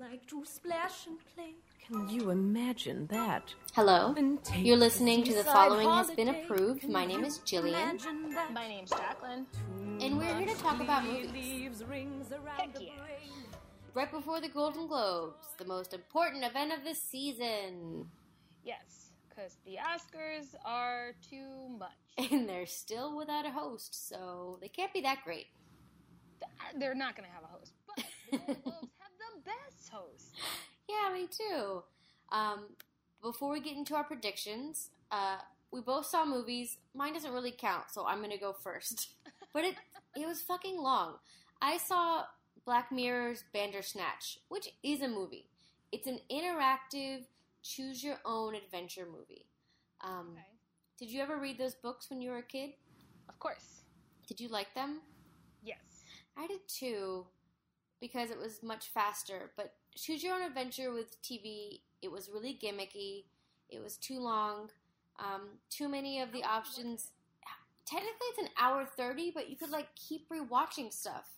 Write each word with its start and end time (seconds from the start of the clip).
like 0.00 0.26
to 0.26 0.42
splash 0.46 1.06
and 1.06 1.18
play. 1.34 1.54
Can 1.86 2.08
you 2.08 2.30
imagine 2.30 3.06
that? 3.08 3.52
Hello. 3.74 4.14
And 4.16 4.38
You're 4.56 4.78
listening 4.78 5.24
to 5.24 5.34
the 5.34 5.44
following 5.44 5.86
has 5.88 6.10
been 6.12 6.28
approved. 6.28 6.88
My 6.88 7.04
name 7.04 7.22
is 7.22 7.40
Jillian. 7.40 7.68
imagine 7.68 8.30
that? 8.30 8.52
My 8.54 8.66
name's 8.66 8.90
Jacqueline. 8.90 9.46
And 10.00 10.16
we're 10.16 10.34
here 10.38 10.48
to 10.48 10.62
talk 10.62 10.80
about 10.80 11.04
movies. 11.04 11.30
Leaves 11.32 11.84
rings 11.84 12.32
around 12.32 12.58
Heck 12.58 12.80
yeah. 12.80 12.92
Right 13.92 14.10
before 14.10 14.40
the 14.40 14.48
Golden 14.48 14.86
Globes, 14.86 15.48
the 15.58 15.66
most 15.66 15.92
important 15.92 16.44
event 16.44 16.72
of 16.72 16.82
the 16.82 16.94
season. 16.94 18.06
Yes, 18.64 19.10
because 19.28 19.58
the 19.66 19.76
Oscars 19.76 20.54
are 20.64 21.12
too 21.28 21.68
much. 21.78 21.90
And 22.32 22.48
they're 22.48 22.66
still 22.66 23.16
without 23.16 23.44
a 23.46 23.50
host, 23.50 24.08
so 24.08 24.58
they 24.62 24.68
can't 24.68 24.92
be 24.94 25.00
that 25.02 25.18
great. 25.24 25.46
They're 26.78 26.94
not 26.94 27.16
going 27.16 27.28
to 27.28 27.34
have 27.34 27.44
a 27.44 27.46
host, 27.48 27.72
but 27.86 28.04
the 28.30 28.38
Golden 28.38 28.62
Globes 28.64 28.99
Yeah, 30.88 31.12
me 31.12 31.26
too. 31.26 31.82
Um, 32.32 32.60
before 33.22 33.50
we 33.52 33.60
get 33.60 33.76
into 33.76 33.94
our 33.94 34.04
predictions, 34.04 34.90
uh, 35.10 35.36
we 35.72 35.80
both 35.80 36.06
saw 36.06 36.24
movies. 36.24 36.78
Mine 36.94 37.12
doesn't 37.12 37.32
really 37.32 37.52
count, 37.52 37.84
so 37.90 38.06
I'm 38.06 38.20
gonna 38.20 38.38
go 38.38 38.52
first. 38.52 39.10
But 39.52 39.64
it 39.64 39.74
it 40.14 40.26
was 40.28 40.40
fucking 40.42 40.80
long. 40.80 41.14
I 41.60 41.76
saw 41.78 42.22
Black 42.64 42.92
Mirror's 42.92 43.42
Bandersnatch, 43.52 44.38
which 44.48 44.68
is 44.84 45.02
a 45.02 45.08
movie. 45.08 45.46
It's 45.90 46.06
an 46.06 46.20
interactive, 46.30 47.24
choose 47.60 48.04
your 48.04 48.18
own 48.24 48.54
adventure 48.54 49.06
movie. 49.10 49.46
Um, 50.02 50.28
Okay. 50.34 50.46
Did 50.98 51.10
you 51.10 51.20
ever 51.20 51.36
read 51.36 51.58
those 51.58 51.74
books 51.74 52.10
when 52.10 52.20
you 52.22 52.30
were 52.30 52.38
a 52.38 52.42
kid? 52.44 52.74
Of 53.28 53.40
course. 53.40 53.82
Did 54.28 54.38
you 54.38 54.48
like 54.48 54.72
them? 54.74 55.00
Yes. 55.64 56.04
I 56.36 56.46
did 56.46 56.60
too, 56.68 57.26
because 58.00 58.30
it 58.30 58.38
was 58.38 58.62
much 58.62 58.88
faster. 58.88 59.50
But 59.56 59.74
Choose 59.96 60.22
Your 60.22 60.34
Own 60.34 60.42
Adventure 60.42 60.92
with 60.92 61.20
TV, 61.22 61.80
it 62.02 62.10
was 62.10 62.30
really 62.32 62.58
gimmicky. 62.62 63.24
It 63.68 63.82
was 63.82 63.96
too 63.96 64.18
long. 64.20 64.70
Um, 65.18 65.58
too 65.68 65.88
many 65.88 66.20
of 66.20 66.32
the 66.32 66.42
How 66.42 66.50
long 66.50 66.62
was 66.62 66.62
options. 66.68 67.12
Technically, 67.86 68.26
it's 68.28 68.38
an 68.38 68.48
hour 68.58 68.84
thirty, 68.84 69.32
but 69.34 69.50
you 69.50 69.56
could 69.56 69.70
like 69.70 69.88
keep 69.96 70.28
rewatching 70.28 70.92
stuff. 70.92 71.28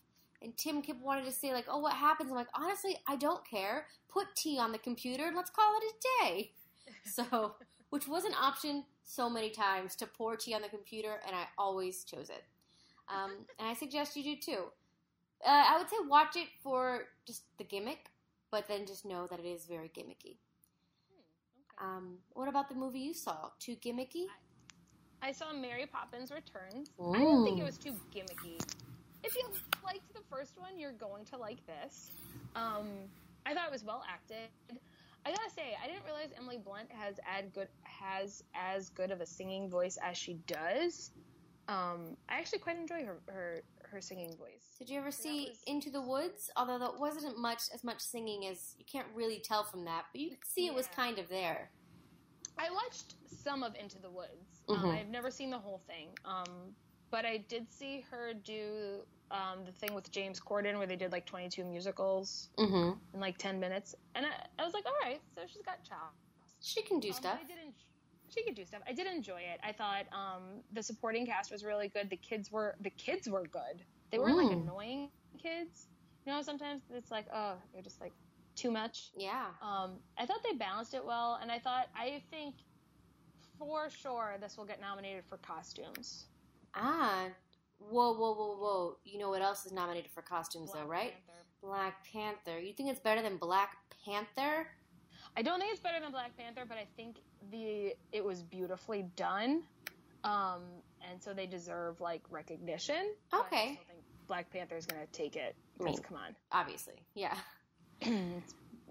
And 0.43 0.57
Tim 0.57 0.83
kept 0.83 1.01
wanted 1.01 1.25
to 1.25 1.33
say 1.33 1.53
like, 1.53 1.67
"Oh, 1.69 1.79
what 1.79 1.95
happens?" 1.95 2.31
I'm 2.31 2.37
like, 2.37 2.49
honestly, 2.55 2.99
I 3.07 3.17
don't 3.17 3.45
care. 3.49 3.87
Put 4.09 4.35
tea 4.37 4.59
on 4.59 4.73
the 4.73 4.79
computer 4.79 5.27
and 5.27 5.37
let's 5.37 5.51
call 5.51 5.75
it 5.79 5.95
a 5.95 6.25
day. 6.27 6.53
So, 7.05 7.57
which 7.91 8.07
was 8.07 8.25
an 8.25 8.35
option 8.35 8.85
so 9.03 9.29
many 9.29 9.51
times 9.51 9.97
to 9.97 10.07
pour 10.07 10.37
tea 10.37 10.55
on 10.55 10.63
the 10.63 10.69
computer, 10.69 11.21
and 11.27 11.35
I 11.35 11.47
always 11.59 12.05
chose 12.05 12.29
it. 12.31 12.45
Um, 13.09 13.47
and 13.59 13.69
I 13.69 13.75
suggest 13.75 14.17
you 14.17 14.23
do 14.23 14.37
too. 14.37 14.65
Uh, 15.45 15.65
I 15.69 15.79
would 15.79 15.91
say 15.91 15.97
watch 16.09 16.37
it 16.37 16.49
for 16.63 17.09
just 17.27 17.43
the 17.59 17.65
gimmick, 17.65 18.12
but 18.53 18.69
then 18.69 18.87
just 18.87 19.05
know 19.05 19.27
that 19.27 19.41
it 19.41 19.47
is 19.47 19.65
very 19.65 19.89
gimmicky. 19.89 20.37
Hmm, 21.09 21.19
okay. 21.19 21.97
Um, 21.97 22.19
what 22.35 22.49
about 22.49 22.69
the 22.69 22.77
movie 22.77 23.01
you 23.01 23.15
saw? 23.15 23.49
Too 23.59 23.75
gimmicky? 23.75 24.27
I 25.23 25.33
saw 25.33 25.53
Mary 25.53 25.87
Poppins 25.87 26.31
Returns. 26.31 26.91
I 27.01 27.19
didn't 27.19 27.45
think 27.45 27.59
it 27.59 27.65
was 27.65 27.79
too 27.79 27.95
gimmicky. 28.15 28.63
If 29.25 29.35
you 29.35 29.43
liked 29.85 30.13
the 30.15 30.21
first 30.31 30.59
one, 30.59 30.79
you're 30.79 30.93
going 30.93 31.25
to 31.27 31.37
like 31.39 31.65
this. 31.67 32.11
Um, 32.55 32.89
I 33.47 33.55
thought 33.55 33.67
it 33.67 33.73
was 33.73 33.85
well 33.85 34.05
acted. 34.09 34.49
I 35.25 35.31
gotta 35.31 35.51
say, 35.55 35.77
I 35.83 35.87
didn't 35.87 36.05
realize 36.05 36.31
Emily 36.37 36.59
Blunt 36.59 36.91
has 36.91 37.21
ad 37.25 37.53
good 37.55 37.69
has 37.83 38.43
as 38.55 38.91
good 38.91 39.13
of 39.13 39.21
a 39.21 39.27
singing 39.27 39.71
voice 39.71 39.97
as 40.03 40.17
she 40.17 40.35
does. 40.49 41.13
Um, 41.69 42.17
I 42.29 42.39
actually 42.39 42.59
quite 42.59 42.77
enjoy 42.77 43.05
her 43.05 43.21
her, 43.29 43.63
her 43.93 44.01
singing 44.01 44.37
voice. 44.37 44.75
Did 44.79 44.89
you 44.91 44.99
ever 44.99 45.11
see 45.13 45.51
was- 45.51 45.63
Into 45.67 45.91
the 45.91 46.01
Woods? 46.01 46.51
Although 46.57 46.79
that 46.81 46.99
wasn't 46.99 47.39
much 47.39 47.63
as 47.73 47.85
much 47.85 48.01
singing 48.01 48.47
as 48.47 48.75
you 48.79 48.85
can't 48.85 49.07
really 49.15 49.39
tell 49.39 49.63
from 49.63 49.85
that, 49.85 50.07
but 50.13 50.21
you 50.21 50.31
could 50.31 50.45
see 50.45 50.67
it 50.67 50.75
was 50.75 50.89
kind 50.89 51.19
of 51.19 51.29
there. 51.29 51.71
I 52.59 52.71
watched 52.71 53.15
some 53.27 53.63
of 53.63 53.75
Into 53.77 53.99
the 54.01 54.11
Woods. 54.11 54.63
Um, 54.69 54.77
Mhm. 54.79 54.99
I've 54.99 55.09
never 55.09 55.31
seen 55.31 55.51
the 55.51 55.59
whole 55.59 55.79
thing, 55.87 56.17
um, 56.25 56.75
but 57.11 57.25
I 57.25 57.39
did 57.39 57.71
see 57.73 58.01
her 58.11 58.35
do 58.35 59.07
um, 59.31 59.65
the 59.65 59.73
thing 59.73 59.95
with 59.95 60.11
James 60.11 60.39
Corden 60.39 60.77
where 60.77 60.87
they 60.87 60.95
did 60.95 61.11
like 61.11 61.25
22 61.25 61.65
musicals 61.65 62.51
Mm-hmm. 62.59 62.99
in 63.15 63.21
like 63.21 63.39
10 63.39 63.59
minutes, 63.59 63.95
and 64.15 64.27
I, 64.27 64.47
I 64.59 64.65
was 64.65 64.75
like, 64.75 64.85
all 64.85 64.93
right, 65.03 65.23
so 65.35 65.47
she's 65.47 65.63
got 65.63 65.83
chops. 65.83 66.19
She 66.61 66.83
can 66.83 67.01
do 67.01 67.09
Um, 67.09 67.15
stuff. 67.15 67.39
I 67.43 67.45
did 67.47 67.57
en- 67.59 67.73
she 68.33 68.43
could 68.45 68.55
do 68.55 68.65
stuff. 68.65 68.81
I 68.89 68.93
did 68.93 69.07
enjoy 69.07 69.41
it. 69.41 69.61
I 69.63 69.73
thought 69.73 70.07
um, 70.13 70.43
the 70.73 70.83
supporting 70.83 71.27
cast 71.27 71.53
was 71.53 71.65
really 71.65 71.89
good. 71.89 72.11
The 72.11 72.17
kids 72.17 72.51
were 72.51 72.77
the 72.81 72.91
kids 72.91 73.29
were 73.29 73.47
good. 73.47 73.85
They 74.11 74.19
weren't 74.19 74.37
like 74.37 74.53
annoying 74.53 75.09
kids. 75.43 75.87
You 76.25 76.33
know, 76.33 76.43
sometimes 76.43 76.83
it's 76.95 77.11
like, 77.11 77.27
oh, 77.35 77.55
they're 77.73 77.83
just 77.83 78.01
like 78.01 78.13
too 78.55 78.71
much. 78.71 79.11
Yeah. 79.17 79.47
Um, 79.63 79.97
I 80.19 80.27
thought 80.27 80.41
they 80.49 80.57
balanced 80.57 80.95
it 80.95 81.05
well, 81.05 81.39
and 81.41 81.51
I 81.51 81.59
thought 81.59 81.89
I 81.97 82.23
think 82.31 82.55
for 83.59 83.91
sure 83.91 84.37
this 84.41 84.57
will 84.57 84.65
get 84.65 84.81
nominated 84.81 85.25
for 85.29 85.39
costumes. 85.39 86.27
Ah. 86.75 87.27
Whoa, 87.91 88.13
whoa, 88.13 88.33
whoa, 88.35 88.57
whoa. 88.57 88.97
You 89.05 89.19
know 89.19 89.31
what 89.31 89.43
else 89.43 89.67
is 89.67 89.73
nominated 89.73 90.11
for 90.13 90.23
costumes, 90.23 90.73
though, 90.73 90.87
Black 90.87 90.89
right? 90.89 91.13
Panther. 91.27 91.43
Black 91.63 92.13
Panther. 92.13 92.59
You 92.61 92.73
think 92.73 92.91
it's 92.91 93.01
better 93.01 93.23
than 93.23 93.37
Black 93.37 93.77
Panther? 94.05 94.69
I 95.37 95.43
don't 95.43 95.59
think 95.59 95.73
it's 95.73 95.81
better 95.81 96.01
than 96.01 96.13
Black 96.13 96.37
Panther, 96.37 96.65
but 96.69 96.79
I 96.79 96.87
think 96.97 97.17
the 97.51 97.95
it 98.13 98.25
was 98.25 98.43
beautifully 98.43 99.03
done, 99.17 99.63
um, 100.25 100.63
and 101.11 101.23
so 101.23 101.33
they 101.35 101.47
deserve 101.47 102.01
like 102.01 102.23
recognition. 102.31 103.15
But 103.31 103.37
I 103.37 103.41
Okay. 103.47 103.65
still 103.75 103.85
think 103.95 104.05
Black 104.27 104.51
Panther 104.51 104.77
is 104.77 104.87
gonna 104.87 105.07
take 105.13 105.37
it. 105.37 105.55
I 105.81 105.85
mean- 105.85 105.99
come 105.99 106.17
on, 106.19 106.35
Obviously. 106.53 107.03
Yeah. 107.15 107.37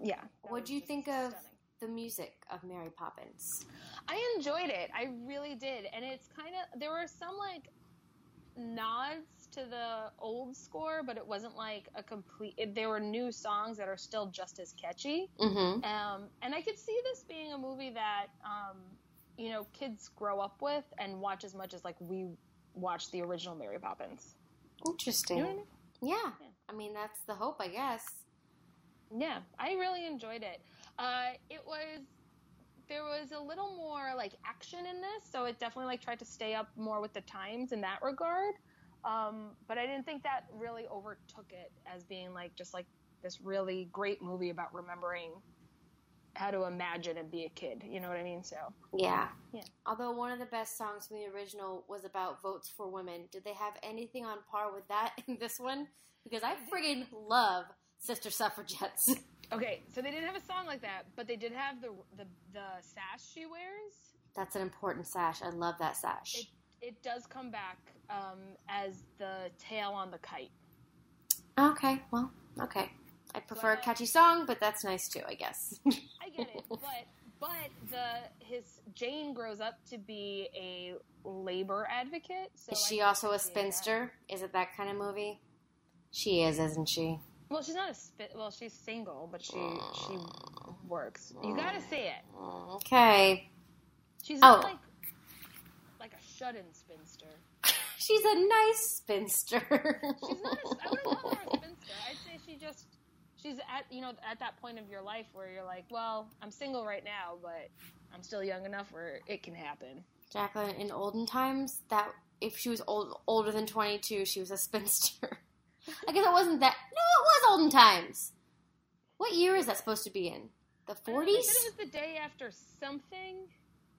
yeah. 0.02 0.20
What 0.42 0.64
do 0.64 0.74
you 0.74 0.80
think 0.80 1.08
of 1.08 1.30
stunning. 1.32 1.46
the 1.80 1.88
music 1.88 2.34
of 2.50 2.62
Mary 2.64 2.90
Poppins? 2.90 3.64
I 4.08 4.34
enjoyed 4.36 4.68
it. 4.70 4.90
I 4.94 5.08
really 5.26 5.54
did, 5.54 5.86
and 5.92 6.04
it's 6.04 6.28
kind 6.36 6.50
of 6.74 6.80
there 6.80 6.90
were 6.90 7.06
some 7.06 7.36
like 7.38 7.68
nods 8.56 9.41
to 9.52 9.60
the 9.68 10.10
old 10.18 10.56
score, 10.56 11.02
but 11.04 11.16
it 11.16 11.26
wasn't 11.26 11.56
like 11.56 11.88
a 11.94 12.02
complete. 12.02 12.54
It, 12.56 12.74
there 12.74 12.88
were 12.88 13.00
new 13.00 13.30
songs 13.30 13.78
that 13.78 13.88
are 13.88 13.96
still 13.96 14.26
just 14.26 14.58
as 14.58 14.72
catchy. 14.72 15.30
Mm-hmm. 15.40 15.84
Um, 15.84 16.28
and 16.42 16.54
I 16.54 16.62
could 16.62 16.78
see 16.78 16.98
this 17.04 17.24
being 17.28 17.52
a 17.52 17.58
movie 17.58 17.90
that, 17.90 18.26
um, 18.44 18.78
you 19.36 19.50
know, 19.50 19.66
kids 19.72 20.10
grow 20.16 20.40
up 20.40 20.60
with 20.60 20.84
and 20.98 21.20
watch 21.20 21.44
as 21.44 21.54
much 21.54 21.74
as 21.74 21.84
like 21.84 21.96
we 22.00 22.26
watched 22.74 23.12
the 23.12 23.22
original 23.22 23.54
Mary 23.54 23.78
Poppins. 23.78 24.34
Interesting. 24.86 25.38
You 25.38 25.44
know 25.44 25.50
I 25.50 25.54
mean? 25.54 25.64
Yeah. 26.02 26.30
Yeah. 26.40 26.46
I 26.68 26.72
mean, 26.72 26.94
that's 26.94 27.20
the 27.26 27.34
hope, 27.34 27.56
I 27.60 27.68
guess. 27.68 28.04
Yeah, 29.16 29.38
I 29.58 29.72
really 29.72 30.06
enjoyed 30.06 30.42
it. 30.42 30.60
Uh, 30.98 31.32
it 31.50 31.60
was 31.66 32.00
there 32.88 33.04
was 33.04 33.32
a 33.32 33.40
little 33.40 33.74
more 33.76 34.12
like 34.16 34.32
action 34.44 34.80
in 34.80 35.00
this, 35.00 35.30
so 35.30 35.44
it 35.44 35.58
definitely 35.58 35.86
like 35.86 36.02
tried 36.02 36.18
to 36.18 36.24
stay 36.24 36.54
up 36.54 36.68
more 36.76 37.00
with 37.00 37.12
the 37.12 37.20
times 37.22 37.72
in 37.72 37.80
that 37.80 38.00
regard. 38.02 38.54
Um, 39.04 39.50
but 39.66 39.78
I 39.78 39.86
didn't 39.86 40.04
think 40.04 40.22
that 40.22 40.44
really 40.52 40.86
overtook 40.86 41.46
it 41.50 41.72
as 41.92 42.04
being 42.04 42.32
like 42.32 42.54
just 42.54 42.72
like 42.72 42.86
this 43.22 43.40
really 43.40 43.88
great 43.92 44.22
movie 44.22 44.50
about 44.50 44.74
remembering 44.74 45.32
how 46.34 46.50
to 46.50 46.64
imagine 46.64 47.18
and 47.18 47.30
be 47.30 47.44
a 47.44 47.48
kid. 47.50 47.82
You 47.86 48.00
know 48.00 48.08
what 48.08 48.16
I 48.16 48.22
mean? 48.22 48.42
So 48.42 48.56
Yeah. 48.96 49.28
Yeah. 49.52 49.62
Although 49.86 50.12
one 50.12 50.32
of 50.32 50.38
the 50.38 50.46
best 50.46 50.78
songs 50.78 51.06
from 51.06 51.18
the 51.18 51.26
original 51.26 51.84
was 51.88 52.04
about 52.04 52.42
votes 52.42 52.72
for 52.76 52.88
women, 52.88 53.28
did 53.30 53.44
they 53.44 53.54
have 53.54 53.74
anything 53.82 54.24
on 54.24 54.38
par 54.50 54.72
with 54.72 54.86
that 54.88 55.12
in 55.28 55.36
this 55.38 55.58
one? 55.58 55.88
Because 56.24 56.42
I 56.42 56.54
friggin' 56.72 57.06
love 57.12 57.66
Sister 57.98 58.30
Suffragettes. 58.30 59.14
okay, 59.52 59.82
so 59.92 60.00
they 60.00 60.10
didn't 60.10 60.26
have 60.26 60.36
a 60.36 60.46
song 60.46 60.66
like 60.66 60.82
that, 60.82 61.02
but 61.16 61.26
they 61.26 61.36
did 61.36 61.52
have 61.52 61.80
the 61.80 61.88
the, 62.16 62.24
the 62.52 62.66
sash 62.80 63.20
she 63.34 63.44
wears. 63.44 63.94
That's 64.34 64.56
an 64.56 64.62
important 64.62 65.06
sash. 65.08 65.42
I 65.42 65.50
love 65.50 65.74
that 65.80 65.96
sash. 65.96 66.34
It 66.34 66.46
it 66.82 67.00
does 67.02 67.26
come 67.26 67.50
back 67.50 67.78
um, 68.10 68.38
as 68.68 69.04
the 69.18 69.50
tail 69.58 69.90
on 69.90 70.10
the 70.10 70.18
kite. 70.18 70.50
okay, 71.58 72.02
well, 72.10 72.30
okay. 72.60 72.90
I 73.34 73.40
prefer 73.40 73.72
a 73.72 73.76
catchy 73.78 74.04
song, 74.06 74.44
but 74.46 74.60
that's 74.60 74.84
nice 74.84 75.08
too, 75.08 75.22
I 75.26 75.34
guess. 75.34 75.80
I 75.86 76.28
get 76.36 76.48
it, 76.54 76.64
but 76.68 76.80
but 77.40 77.50
the 77.90 78.44
his 78.44 78.80
Jane 78.94 79.32
grows 79.32 79.60
up 79.60 79.78
to 79.90 79.96
be 79.98 80.48
a 80.54 80.94
labor 81.26 81.88
advocate. 81.90 82.50
So 82.56 82.72
is 82.72 82.84
she 82.86 83.00
also 83.00 83.30
a 83.32 83.38
spinster? 83.38 84.12
Is 84.28 84.42
it 84.42 84.52
that 84.52 84.76
kind 84.76 84.90
of 84.90 84.96
movie? 84.96 85.40
She 86.10 86.42
is, 86.42 86.58
isn't 86.58 86.88
she? 86.88 87.18
Well, 87.48 87.62
she's 87.62 87.74
not 87.74 87.90
a 87.90 87.94
spin. 87.94 88.28
Well, 88.34 88.50
she's 88.50 88.72
single, 88.74 89.28
but 89.32 89.42
she 89.42 89.52
she 90.06 90.18
works. 90.86 91.32
You 91.42 91.56
gotta 91.56 91.80
say 91.80 92.08
it. 92.08 92.24
Okay. 92.74 93.48
She's 94.22 94.38
Oh. 94.42 94.46
not 94.56 94.64
like 94.64 94.72
like 94.72 94.80
shut-in 96.42 96.72
spinster. 96.72 97.26
She's 97.98 98.24
a 98.24 98.34
nice 98.48 98.78
spinster. 98.96 99.60
She's 99.70 100.42
not. 100.42 100.58
A, 100.58 100.86
I 100.86 100.90
wouldn't 100.90 101.04
call 101.04 101.30
her 101.30 101.42
a 101.52 101.56
spinster. 101.56 101.92
I'd 102.10 102.16
say 102.26 102.38
she 102.44 102.56
just 102.56 102.86
she's 103.40 103.58
at 103.58 103.84
you 103.90 104.00
know 104.00 104.12
at 104.28 104.40
that 104.40 104.60
point 104.60 104.78
of 104.78 104.88
your 104.90 105.02
life 105.02 105.26
where 105.34 105.50
you're 105.52 105.64
like, 105.64 105.84
well, 105.90 106.28
I'm 106.42 106.50
single 106.50 106.84
right 106.84 107.04
now, 107.04 107.36
but 107.40 107.68
I'm 108.12 108.22
still 108.22 108.42
young 108.42 108.64
enough 108.64 108.92
where 108.92 109.20
it 109.28 109.42
can 109.42 109.54
happen. 109.54 110.02
Jacqueline, 110.32 110.74
in 110.76 110.90
olden 110.90 111.26
times, 111.26 111.82
that 111.90 112.10
if 112.40 112.56
she 112.56 112.70
was 112.70 112.82
old, 112.88 113.20
older 113.26 113.52
than 113.52 113.66
22, 113.66 114.24
she 114.24 114.40
was 114.40 114.50
a 114.50 114.56
spinster. 114.56 115.38
I 116.08 116.12
guess 116.12 116.26
it 116.26 116.32
wasn't 116.32 116.60
that. 116.60 116.74
No, 116.92 116.96
it 116.98 117.24
was 117.24 117.50
olden 117.50 117.70
times. 117.70 118.32
What 119.18 119.34
year 119.34 119.54
is 119.56 119.66
that 119.66 119.76
supposed 119.76 120.04
to 120.04 120.10
be 120.10 120.26
in? 120.28 120.48
The 120.86 120.92
I 120.92 120.94
don't 121.06 121.14
know, 121.14 121.20
they 121.20 121.32
forties? 121.32 121.46
said 121.46 121.68
it 121.68 121.78
was 121.78 121.86
the 121.86 121.92
day 121.98 122.18
after 122.24 122.50
something, 122.80 123.46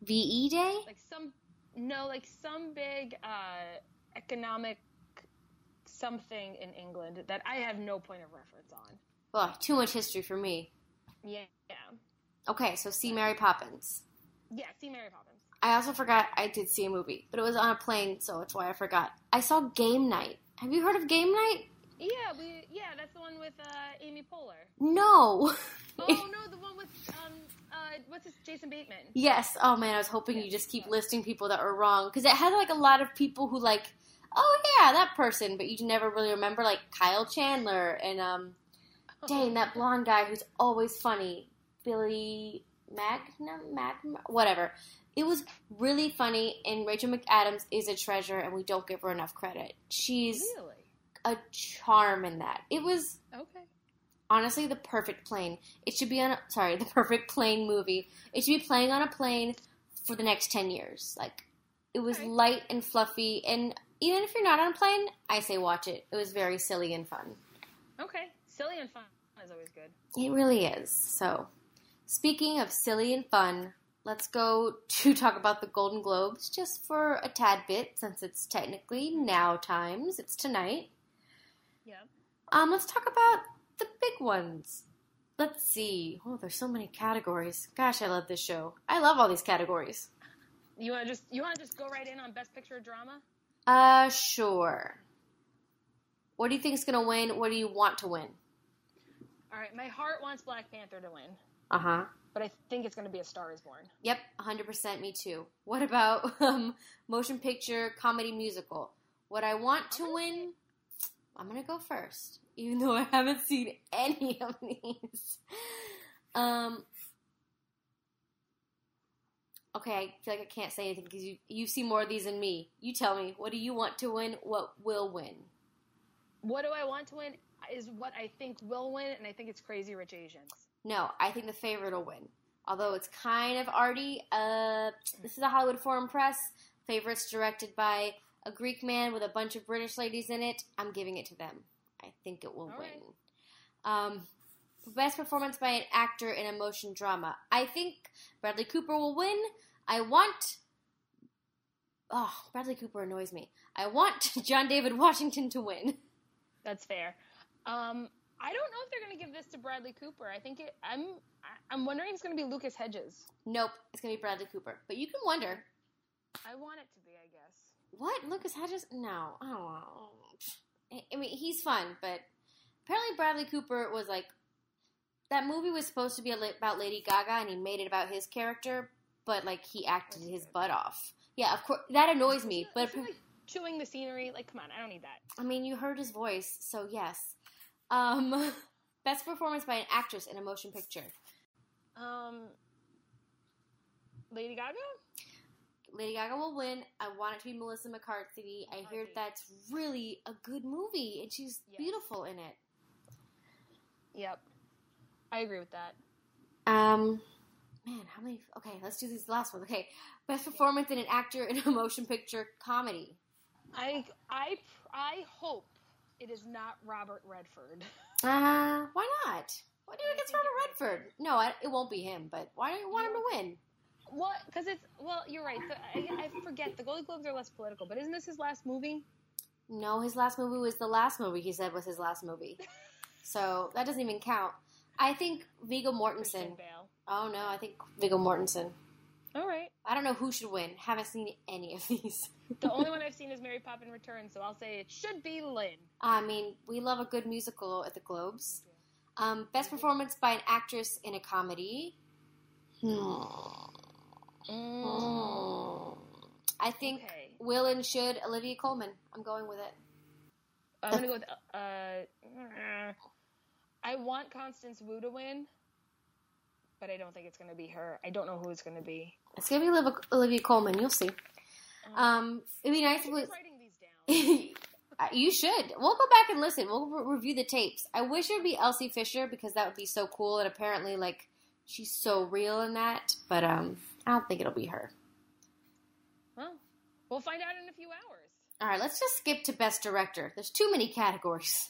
VE 0.02 0.50
Day? 0.50 0.76
like 0.88 0.98
some 1.10 1.32
no, 1.76 2.08
like 2.08 2.26
some 2.42 2.74
big 2.74 3.16
uh, 3.24 3.78
economic 4.16 4.78
something 5.86 6.56
in 6.56 6.74
England 6.74 7.24
that 7.28 7.42
I 7.46 7.56
have 7.58 7.78
no 7.78 8.00
point 8.00 8.22
of 8.24 8.34
reference 8.34 8.72
on. 8.74 8.98
Ugh, 9.36 9.56
too 9.60 9.76
much 9.76 9.92
history 9.92 10.22
for 10.22 10.36
me. 10.38 10.72
Yeah, 11.24 11.42
yeah, 11.70 11.76
Okay, 12.50 12.76
so 12.76 12.90
see 12.90 13.14
Mary 13.14 13.34
Poppins. 13.34 14.02
yeah. 14.52 14.66
See 14.80 14.90
Mary 14.90 15.10
Poppins. 15.12 15.40
I 15.62 15.76
also 15.76 15.94
forgot 15.94 16.28
I 16.36 16.48
did 16.48 16.70
see 16.70 16.86
a 16.86 16.90
movie, 16.90 17.28
but 17.32 17.40
it 17.40 17.44
was 17.44 17.56
on 17.56 17.70
a 17.72 17.76
plane, 17.76 18.20
so 18.20 18.40
that's 18.40 18.54
why 18.54 18.70
I 18.70 18.74
forgot. 18.74 19.12
I 19.32 19.40
saw 19.40 19.62
Game 19.62 20.10
Night. 20.10 20.38
Have 20.58 20.74
you 20.74 20.84
heard 20.84 20.98
of 20.98 21.08
Game 21.08 21.32
Night? 21.32 21.64
Yeah, 22.00 22.38
we 22.38 22.66
yeah, 22.70 22.92
that's 22.98 23.14
the 23.14 23.22
one 23.22 23.40
with 23.40 23.54
uh, 23.62 23.66
Amy 24.02 24.24
Poehler. 24.30 24.60
No. 24.80 25.54
Oh 26.00 26.06
no, 26.32 26.52
the 26.52 26.58
one 26.58 26.76
with 26.76 26.90
um 27.24 27.32
uh 27.74 27.98
what's 28.08 28.26
his 28.26 28.34
Jason 28.46 28.70
Bateman. 28.70 28.98
yes. 29.14 29.58
Oh 29.62 29.76
man, 29.76 29.96
I 29.96 29.98
was 29.98 30.08
hoping 30.08 30.38
you 30.38 30.50
just 30.52 30.70
keep 30.70 30.88
listing 30.88 31.24
people 31.24 31.50
that 31.50 31.62
were 31.62 31.76
wrong 31.76 32.08
because 32.10 32.26
it 32.26 32.32
had 32.32 32.54
like 32.54 32.70
a 32.70 32.74
lot 32.76 33.02
of 33.02 33.14
people 33.16 33.48
who 33.48 33.60
like, 33.60 33.84
oh 34.36 34.58
yeah, 34.80 34.94
that 34.94 35.12
person, 35.16 35.58
but 35.58 35.68
you 35.68 35.86
never 35.86 36.10
really 36.10 36.32
remember 36.32 36.64
like 36.64 36.80
Kyle 36.98 37.26
Chandler 37.26 37.92
and 38.04 38.20
um, 38.20 38.52
dang 39.28 39.54
that 39.56 39.74
blonde 39.74 40.06
guy 40.06 40.26
who's 40.26 40.44
always 40.60 40.96
funny, 40.98 41.48
Billy 41.86 42.64
Magnum, 42.96 43.74
Magnum, 43.74 44.18
whatever. 44.28 44.72
It 45.16 45.26
was 45.28 45.44
really 45.78 46.10
funny, 46.10 46.56
and 46.66 46.88
Rachel 46.88 47.12
McAdams 47.12 47.66
is 47.70 47.88
a 47.88 47.96
treasure, 47.96 48.40
and 48.40 48.52
we 48.52 48.64
don't 48.64 48.88
give 48.88 49.02
her 49.02 49.12
enough 49.12 49.36
credit. 49.36 49.74
She's 49.90 50.44
Really? 50.58 50.74
a 51.24 51.38
charm 51.52 52.26
in 52.26 52.40
that. 52.40 52.62
It 52.72 52.82
was 52.82 53.20
Okay. 53.34 53.64
Honestly 54.34 54.66
the 54.66 54.76
perfect 54.76 55.28
plane. 55.28 55.60
It 55.86 55.94
should 55.94 56.10
be 56.10 56.20
on 56.20 56.32
a, 56.32 56.40
sorry, 56.50 56.76
the 56.78 56.86
perfect 56.86 57.30
plane 57.32 57.68
movie. 57.68 58.10
It 58.34 58.44
should 58.44 58.60
be 58.60 58.66
playing 58.66 58.92
on 58.92 59.04
a 59.04 59.08
plane 59.08 59.56
for 60.06 60.16
the 60.16 60.24
next 60.24 60.52
10 60.52 60.72
years. 60.72 61.16
Like 61.18 61.46
it 61.94 62.00
was 62.00 62.18
Okay. 62.18 62.28
light 62.28 62.64
and 62.70 62.84
fluffy 62.84 63.46
and 63.46 63.76
even 64.02 64.24
if 64.24 64.34
you're 64.34 64.44
not 64.44 64.60
on 64.60 64.74
a 64.74 64.76
plane, 64.76 65.06
I 65.30 65.40
say 65.40 65.58
watch 65.58 65.88
it. 65.88 66.06
It 66.12 66.16
was 66.18 66.34
very 66.34 66.58
silly 66.58 66.94
and 66.94 67.08
fun. 67.08 67.36
Okay. 68.02 68.26
Silly 68.50 68.80
and 68.80 68.92
fun 68.92 69.04
is 69.44 69.52
always 69.52 69.70
good. 69.70 69.90
It 70.22 70.32
really 70.32 70.66
is. 70.66 70.90
So, 70.92 71.48
speaking 72.06 72.60
of 72.60 72.70
silly 72.72 73.14
and 73.14 73.26
fun, 73.28 73.74
let's 74.04 74.28
go 74.28 74.74
to 74.90 75.14
talk 75.14 75.38
about 75.38 75.62
the 75.62 75.68
Golden 75.68 76.02
Globes 76.02 76.50
just 76.50 76.86
for 76.86 77.20
a 77.24 77.30
tad 77.30 77.60
bit 77.68 77.92
since 77.96 78.22
it's 78.24 78.46
technically 78.46 79.12
now 79.16 79.56
times. 79.56 80.20
It's 80.20 80.36
tonight. 80.36 80.90
Yeah. 81.86 82.02
Um, 82.52 82.72
let's 82.72 82.86
talk 82.86 83.04
about 83.04 83.40
the 83.80 83.88
big 84.02 84.20
ones. 84.20 84.84
Let's 85.38 85.64
see. 85.64 86.20
Oh, 86.26 86.38
there's 86.38 86.56
so 86.56 86.68
many 86.68 86.88
categories. 86.88 87.68
Gosh, 87.76 88.02
I 88.02 88.08
love 88.08 88.28
this 88.28 88.40
show. 88.40 88.76
I 88.88 89.00
love 89.00 89.18
all 89.18 89.28
these 89.28 89.42
categories. 89.42 90.10
You 90.78 90.92
want 90.92 91.04
to 91.06 91.10
just 91.10 91.24
you 91.32 91.42
want 91.42 91.56
to 91.56 91.62
just 91.62 91.78
go 91.78 91.88
right 91.88 92.08
in 92.08 92.20
on 92.20 92.32
Best 92.32 92.54
Picture 92.54 92.80
Drama? 92.80 93.20
Uh, 93.68 94.10
sure. 94.10 94.96
What 96.36 96.50
do 96.50 96.56
you 96.56 96.62
think 96.62 96.74
is 96.76 96.84
gonna 96.84 97.04
win? 97.08 97.38
What 97.38 97.50
do 97.52 97.58
you 97.58 97.68
want 97.68 98.00
to 98.00 98.08
win? 98.08 98.28
All 99.54 99.60
right. 99.60 99.76
My 99.76 99.88
heart 99.88 100.16
wants 100.22 100.42
Black 100.42 100.72
Panther 100.72 101.00
to 101.00 101.10
win, 101.12 101.30
Uh 101.72 101.78
huh. 101.80 102.04
but 102.34 102.42
I 102.44 102.52
think 102.70 102.86
it's 102.86 102.96
going 102.96 103.06
to 103.08 103.12
be 103.12 103.20
A 103.20 103.24
Star 103.24 103.52
Is 103.52 103.62
Born. 103.62 103.84
Yep, 104.02 104.18
100% 104.40 105.00
me 105.00 105.12
too. 105.12 105.46
What 105.66 105.84
about 105.84 106.34
um, 106.42 106.74
motion 107.08 107.38
picture, 107.38 107.94
comedy, 108.00 108.32
musical? 108.32 108.92
What 109.30 109.44
I 109.44 109.54
want 109.54 109.90
to 109.92 110.12
win, 110.14 110.54
I'm 111.38 111.48
gonna 111.48 111.62
go 111.64 111.78
first, 111.78 112.40
even 112.56 112.80
though 112.80 112.96
I 112.96 113.04
haven't 113.04 113.42
seen 113.46 113.76
any 113.92 114.40
of 114.42 114.56
these. 114.62 115.38
Um, 116.36 116.84
okay, 119.76 119.92
I 119.94 120.14
feel 120.24 120.36
like 120.36 120.42
I 120.42 120.46
can't 120.46 120.72
say 120.72 120.86
anything 120.86 121.04
because 121.04 121.24
you 121.24 121.38
you 121.50 121.68
see 121.68 121.84
more 121.84 122.02
of 122.02 122.10
these 122.10 122.26
than 122.26 122.40
me. 122.40 122.70
You 122.80 122.94
tell 122.94 123.16
me, 123.16 123.36
what 123.38 123.52
do 123.52 123.58
you 123.58 123.74
want 123.74 123.98
to 124.00 124.14
win? 124.14 124.38
What 124.44 124.74
will 124.84 125.10
win? 125.12 125.36
What 126.42 126.64
do 126.64 126.70
I 126.76 126.84
want 126.84 127.08
to 127.08 127.16
win 127.16 127.34
is 127.74 127.90
what 127.98 128.14
I 128.18 128.30
think 128.38 128.58
will 128.62 128.94
win, 128.94 129.14
and 129.18 129.26
I 129.26 129.32
think 129.32 129.50
it's 129.50 129.62
Crazy 129.62 129.96
Rich 129.96 130.14
Asians. 130.14 130.52
No, 130.84 131.12
I 131.20 131.32
think 131.32 131.46
the 131.46 131.54
favorite 131.54 131.94
will 131.94 132.04
win. 132.04 132.28
Although 132.68 132.94
it's 132.94 133.10
kind 133.22 133.58
of 133.58 133.68
arty. 133.70 134.22
Uh, 134.32 134.92
this 135.22 135.38
is 135.38 135.44
a 135.44 135.50
Hollywood 135.50 135.80
Foreign 135.80 136.08
Press. 136.08 136.38
Favorites 136.88 137.30
directed 137.30 137.76
by 137.76 138.12
a 138.46 138.52
Greek 138.52 138.84
man 138.84 139.14
with 139.14 139.24
a 139.24 139.30
bunch 139.30 139.56
of 139.56 139.66
British 139.66 139.98
ladies 139.98 140.30
in 140.30 140.42
it. 140.42 140.64
I'm 140.78 140.92
giving 140.92 141.18
it 141.18 141.26
to 141.28 141.36
them. 141.36 141.64
I 142.04 142.12
think 142.24 142.44
it 142.44 142.54
will 142.54 142.72
All 142.72 142.80
win. 142.80 142.90
right. 143.86 144.10
Um, 144.10 144.28
best 144.96 145.18
performance 145.18 145.58
by 145.58 145.70
an 145.70 145.84
actor 145.92 146.30
in 146.30 146.46
a 146.54 146.58
motion 146.58 146.94
drama. 146.94 147.36
I 147.52 147.66
think 147.66 147.96
Bradley 148.42 148.66
Cooper 148.66 148.94
will 148.94 149.16
win. 149.16 149.38
I 149.88 150.02
want. 150.02 150.58
Oh, 152.12 152.34
Bradley 152.52 152.76
Cooper 152.76 153.04
annoys 153.04 153.34
me. 153.34 153.50
I 153.76 153.88
want 153.88 154.32
John 154.44 154.68
David 154.68 154.98
Washington 154.98 155.50
to 155.52 155.62
win. 155.62 155.96
That's 156.64 156.86
fair. 156.86 157.16
Um, 157.66 158.10
I 158.40 158.48
don't 158.52 158.72
know 158.72 158.82
if 158.86 158.92
they're 158.92 159.08
going 159.08 159.18
to 159.18 159.26
give 159.26 159.34
this 159.34 159.48
to 159.54 159.58
Bradley 159.58 159.94
Cooper. 159.94 160.30
I 160.30 160.40
think 160.40 160.60
it, 160.60 160.76
I'm 160.84 161.06
I'm 161.72 161.86
wondering 161.86 162.10
if 162.10 162.16
it's 162.16 162.24
going 162.24 162.36
to 162.38 162.42
be 162.42 162.50
Lucas 162.50 162.76
Hedges. 162.76 163.26
Nope, 163.46 163.72
it's 163.94 164.02
gonna 164.02 164.14
be 164.16 164.20
Bradley 164.22 164.46
Cooper. 164.52 164.80
But 164.88 164.98
you 164.98 165.08
can 165.08 165.22
wonder. 165.26 165.64
I 166.46 166.56
want 166.56 166.80
it 166.80 166.88
to 166.94 167.00
be, 167.06 167.12
I 167.12 167.28
guess. 167.32 167.98
What? 167.98 168.30
Lucas 168.30 168.54
Hedges? 168.54 168.86
No. 168.92 169.36
I 169.42 169.46
don't 169.46 169.60
know. 169.60 170.10
I- 171.14 171.16
mean, 171.16 171.36
he's 171.36 171.62
fun, 171.62 171.98
but 172.02 172.20
apparently 172.86 173.16
Bradley 173.16 173.46
Cooper 173.46 173.90
was 173.92 174.08
like. 174.08 174.26
That 175.30 175.48
movie 175.48 175.72
was 175.72 175.88
supposed 175.88 176.16
to 176.18 176.22
be 176.22 176.30
about 176.32 176.78
Lady 176.78 177.02
Gaga, 177.04 177.32
and 177.32 177.50
he 177.50 177.56
made 177.56 177.80
it 177.80 177.88
about 177.88 178.10
his 178.10 178.28
character, 178.28 178.92
but 179.26 179.44
like 179.46 179.66
he 179.66 179.84
acted 179.84 180.22
his 180.22 180.46
butt 180.46 180.70
off. 180.70 181.14
Yeah, 181.36 181.54
of 181.54 181.64
course 181.64 181.80
that 181.90 182.10
annoys 182.16 182.46
me. 182.46 182.68
But 182.76 182.96
like 182.96 183.16
chewing 183.48 183.80
the 183.80 183.86
scenery, 183.86 184.32
like 184.32 184.52
come 184.52 184.62
on, 184.62 184.70
I 184.76 184.80
don't 184.80 184.90
need 184.90 185.04
that. 185.04 185.22
I 185.40 185.44
mean, 185.44 185.66
you 185.66 185.76
heard 185.76 185.98
his 185.98 186.12
voice, 186.12 186.58
so 186.60 186.88
yes. 186.90 187.36
Um, 187.90 188.52
best 189.06 189.26
performance 189.26 189.66
by 189.66 189.76
an 189.76 189.86
actress 189.92 190.28
in 190.28 190.38
a 190.38 190.42
motion 190.42 190.72
picture. 190.72 191.06
Um, 191.98 192.44
Lady 194.32 194.56
Gaga. 194.56 194.78
Lady 195.94 196.14
Gaga 196.14 196.36
will 196.36 196.56
win. 196.56 196.84
I 197.00 197.10
want 197.18 197.36
it 197.36 197.40
to 197.40 197.46
be 197.46 197.54
Melissa 197.58 197.90
McCarthy. 197.90 198.66
I 198.72 198.86
hear 198.92 199.06
that's 199.16 199.44
really 199.72 200.20
a 200.26 200.34
good 200.44 200.66
movie, 200.66 201.20
and 201.22 201.32
she's 201.32 201.62
Yes. 201.70 201.78
beautiful 201.78 202.24
in 202.26 202.40
it. 202.40 202.56
Yep, 204.16 204.40
I 205.32 205.40
agree 205.40 205.60
with 205.60 205.72
that. 205.72 205.96
Um, 206.68 207.22
man, 207.86 208.02
how 208.16 208.22
many? 208.22 208.42
Okay, 208.58 208.80
let's 208.82 208.98
do 208.98 209.08
these 209.08 209.28
last 209.28 209.54
ones. 209.54 209.66
Okay, 209.66 209.88
best 210.28 210.46
performance 210.46 210.90
in 210.92 210.98
an 211.00 211.06
actor 211.10 211.44
in 211.46 211.58
a 211.60 211.72
motion 211.72 212.06
picture 212.06 212.48
comedy. 212.60 213.16
I 213.76 214.06
I 214.30 214.58
I 214.94 215.24
hope 215.30 215.66
it 216.20 216.30
is 216.30 216.46
not 216.46 216.78
Robert 216.86 217.22
Redford. 217.26 217.84
Uh, 218.24 218.86
why 218.94 219.10
not? 219.26 219.62
What 219.86 220.00
do 220.00 220.06
you 220.06 220.16
think 220.16 220.30
Robert 220.32 220.90
Redford? 220.90 221.12
No, 221.20 221.36
I, 221.36 221.54
it 221.62 221.68
won't 221.70 221.90
be 221.92 222.02
him. 222.02 222.30
But 222.32 222.52
why 222.56 222.72
do 222.74 222.80
you 222.80 222.90
want 222.90 223.08
him 223.08 223.14
to 223.14 223.24
win? 223.36 223.58
What? 224.10 224.38
Because 224.46 224.68
it's 224.68 224.86
well, 225.00 225.24
you're 225.28 225.44
right. 225.44 225.60
The, 225.70 226.00
I, 226.00 226.26
I 226.26 226.30
forget 226.44 226.78
the 226.78 226.84
Golden 226.84 227.06
Globes 227.06 227.26
are 227.26 227.34
less 227.34 227.50
political, 227.50 227.88
but 227.88 227.98
isn't 227.98 228.12
this 228.12 228.26
his 228.26 228.38
last 228.38 228.66
movie? 228.66 229.04
No, 229.70 230.02
his 230.02 230.16
last 230.16 230.38
movie 230.38 230.58
was 230.58 230.76
the 230.76 230.88
last 230.88 231.20
movie 231.20 231.42
he 231.42 231.52
said 231.52 231.74
was 231.74 231.86
his 231.86 231.98
last 231.98 232.24
movie. 232.24 232.58
So 233.24 233.72
that 233.76 233.86
doesn't 233.86 234.02
even 234.02 234.20
count. 234.20 234.54
I 235.00 235.14
think 235.14 235.46
Viggo 235.64 235.92
Mortensen. 235.92 236.52
Oh 237.08 237.30
no, 237.32 237.48
I 237.48 237.58
think 237.58 237.74
Viggo 238.00 238.18
Mortensen. 238.18 238.72
All 239.36 239.48
right. 239.48 239.70
I 239.86 239.96
don't 239.96 240.04
know 240.04 240.14
who 240.14 240.32
should 240.32 240.52
win. 240.52 240.72
Haven't 240.78 241.08
seen 241.08 241.30
any 241.48 241.76
of 241.76 241.88
these. 241.88 242.30
The 242.60 242.72
only 242.72 242.92
one 242.92 243.02
I've 243.06 243.16
seen 243.16 243.32
is 243.32 243.42
Mary 243.42 243.60
Poppins 243.60 243.92
Returns, 243.92 244.34
so 244.34 244.42
I'll 244.42 244.54
say 244.54 244.80
it 244.80 244.92
should 244.92 245.24
be 245.24 245.42
Lin. 245.42 245.78
I 246.02 246.22
mean, 246.22 246.54
we 246.68 246.82
love 246.82 247.00
a 247.00 247.06
good 247.06 247.26
musical 247.26 247.84
at 247.84 247.96
the 247.96 248.00
Globes. 248.02 248.62
Um, 249.18 249.48
best 249.54 249.72
performance 249.72 250.16
by 250.22 250.32
an 250.34 250.42
actress 250.46 251.00
in 251.04 251.16
a 251.16 251.20
comedy. 251.20 251.96
Hmm. 252.82 253.24
Mm. 254.50 255.98
I 256.60 256.72
think 256.72 257.04
Okay. 257.04 257.32
will 257.40 257.66
and 257.66 257.86
should 257.86 258.20
Olivia 258.26 258.56
Colman. 258.56 258.90
I'm 259.14 259.24
going 259.24 259.48
with 259.48 259.60
it. 259.60 259.74
I'm 260.82 260.92
gonna 260.92 261.08
go 261.08 261.14
with 261.14 261.24
uh. 261.54 262.94
I 263.86 263.96
want 263.98 264.32
Constance 264.32 264.82
Wu 264.82 265.02
to 265.02 265.10
win, 265.10 265.46
but 266.80 266.90
I 266.90 266.98
don't 266.98 267.14
think 267.14 267.28
it's 267.28 267.38
gonna 267.38 267.56
be 267.56 267.68
her. 267.68 268.00
I 268.06 268.10
don't 268.10 268.28
know 268.28 268.38
who 268.38 268.50
it's 268.50 268.62
gonna 268.62 268.82
be. 268.82 269.14
It's 269.38 269.50
gonna 269.50 269.62
be 269.62 269.70
Olivia, 269.70 269.94
Olivia 270.12 270.40
Colman. 270.40 270.80
You'll 270.80 270.90
see. 270.90 271.10
Um, 271.96 272.42
it'd 272.64 272.76
be 272.78 272.86
I 272.86 272.94
nice 272.94 273.02
if 273.02 273.08
it 273.08 273.12
was. 273.14 273.30
writing 273.30 273.54
these 273.60 273.76
down. 274.50 274.50
Uh, 275.00 275.08
you 275.12 275.32
should. 275.32 275.74
We'll 275.78 275.96
go 275.96 276.06
back 276.10 276.30
and 276.30 276.40
listen. 276.40 276.68
We'll 276.68 276.88
re- 276.88 277.16
review 277.16 277.34
the 277.36 277.44
tapes. 277.44 277.86
I 277.94 278.02
wish 278.04 278.30
it 278.30 278.36
would 278.36 278.44
be 278.44 278.56
Elsie 278.58 278.90
Fisher 278.90 279.28
because 279.28 279.54
that 279.54 279.66
would 279.66 279.76
be 279.76 279.86
so 279.88 280.06
cool. 280.08 280.38
And 280.40 280.48
apparently, 280.48 280.96
like, 280.98 281.28
she's 281.66 281.92
so 281.92 282.24
real 282.24 282.62
in 282.62 282.76
that. 282.76 283.16
But 283.28 283.44
um, 283.44 283.78
I 284.06 284.12
don't 284.12 284.28
think 284.28 284.42
it'll 284.42 284.54
be 284.54 284.66
her. 284.68 284.92
well, 286.36 286.56
we'll 287.10 287.22
find 287.22 287.42
out 287.42 287.62
in 287.62 287.70
a 287.70 287.74
few 287.74 287.88
hours. 287.88 288.30
All 288.62 288.68
right, 288.68 288.80
let's 288.80 289.00
just 289.00 289.18
skip 289.18 289.44
to 289.44 289.54
best 289.54 289.84
director. 289.84 290.32
There's 290.36 290.50
too 290.50 290.70
many 290.72 290.88
categories. 290.88 291.70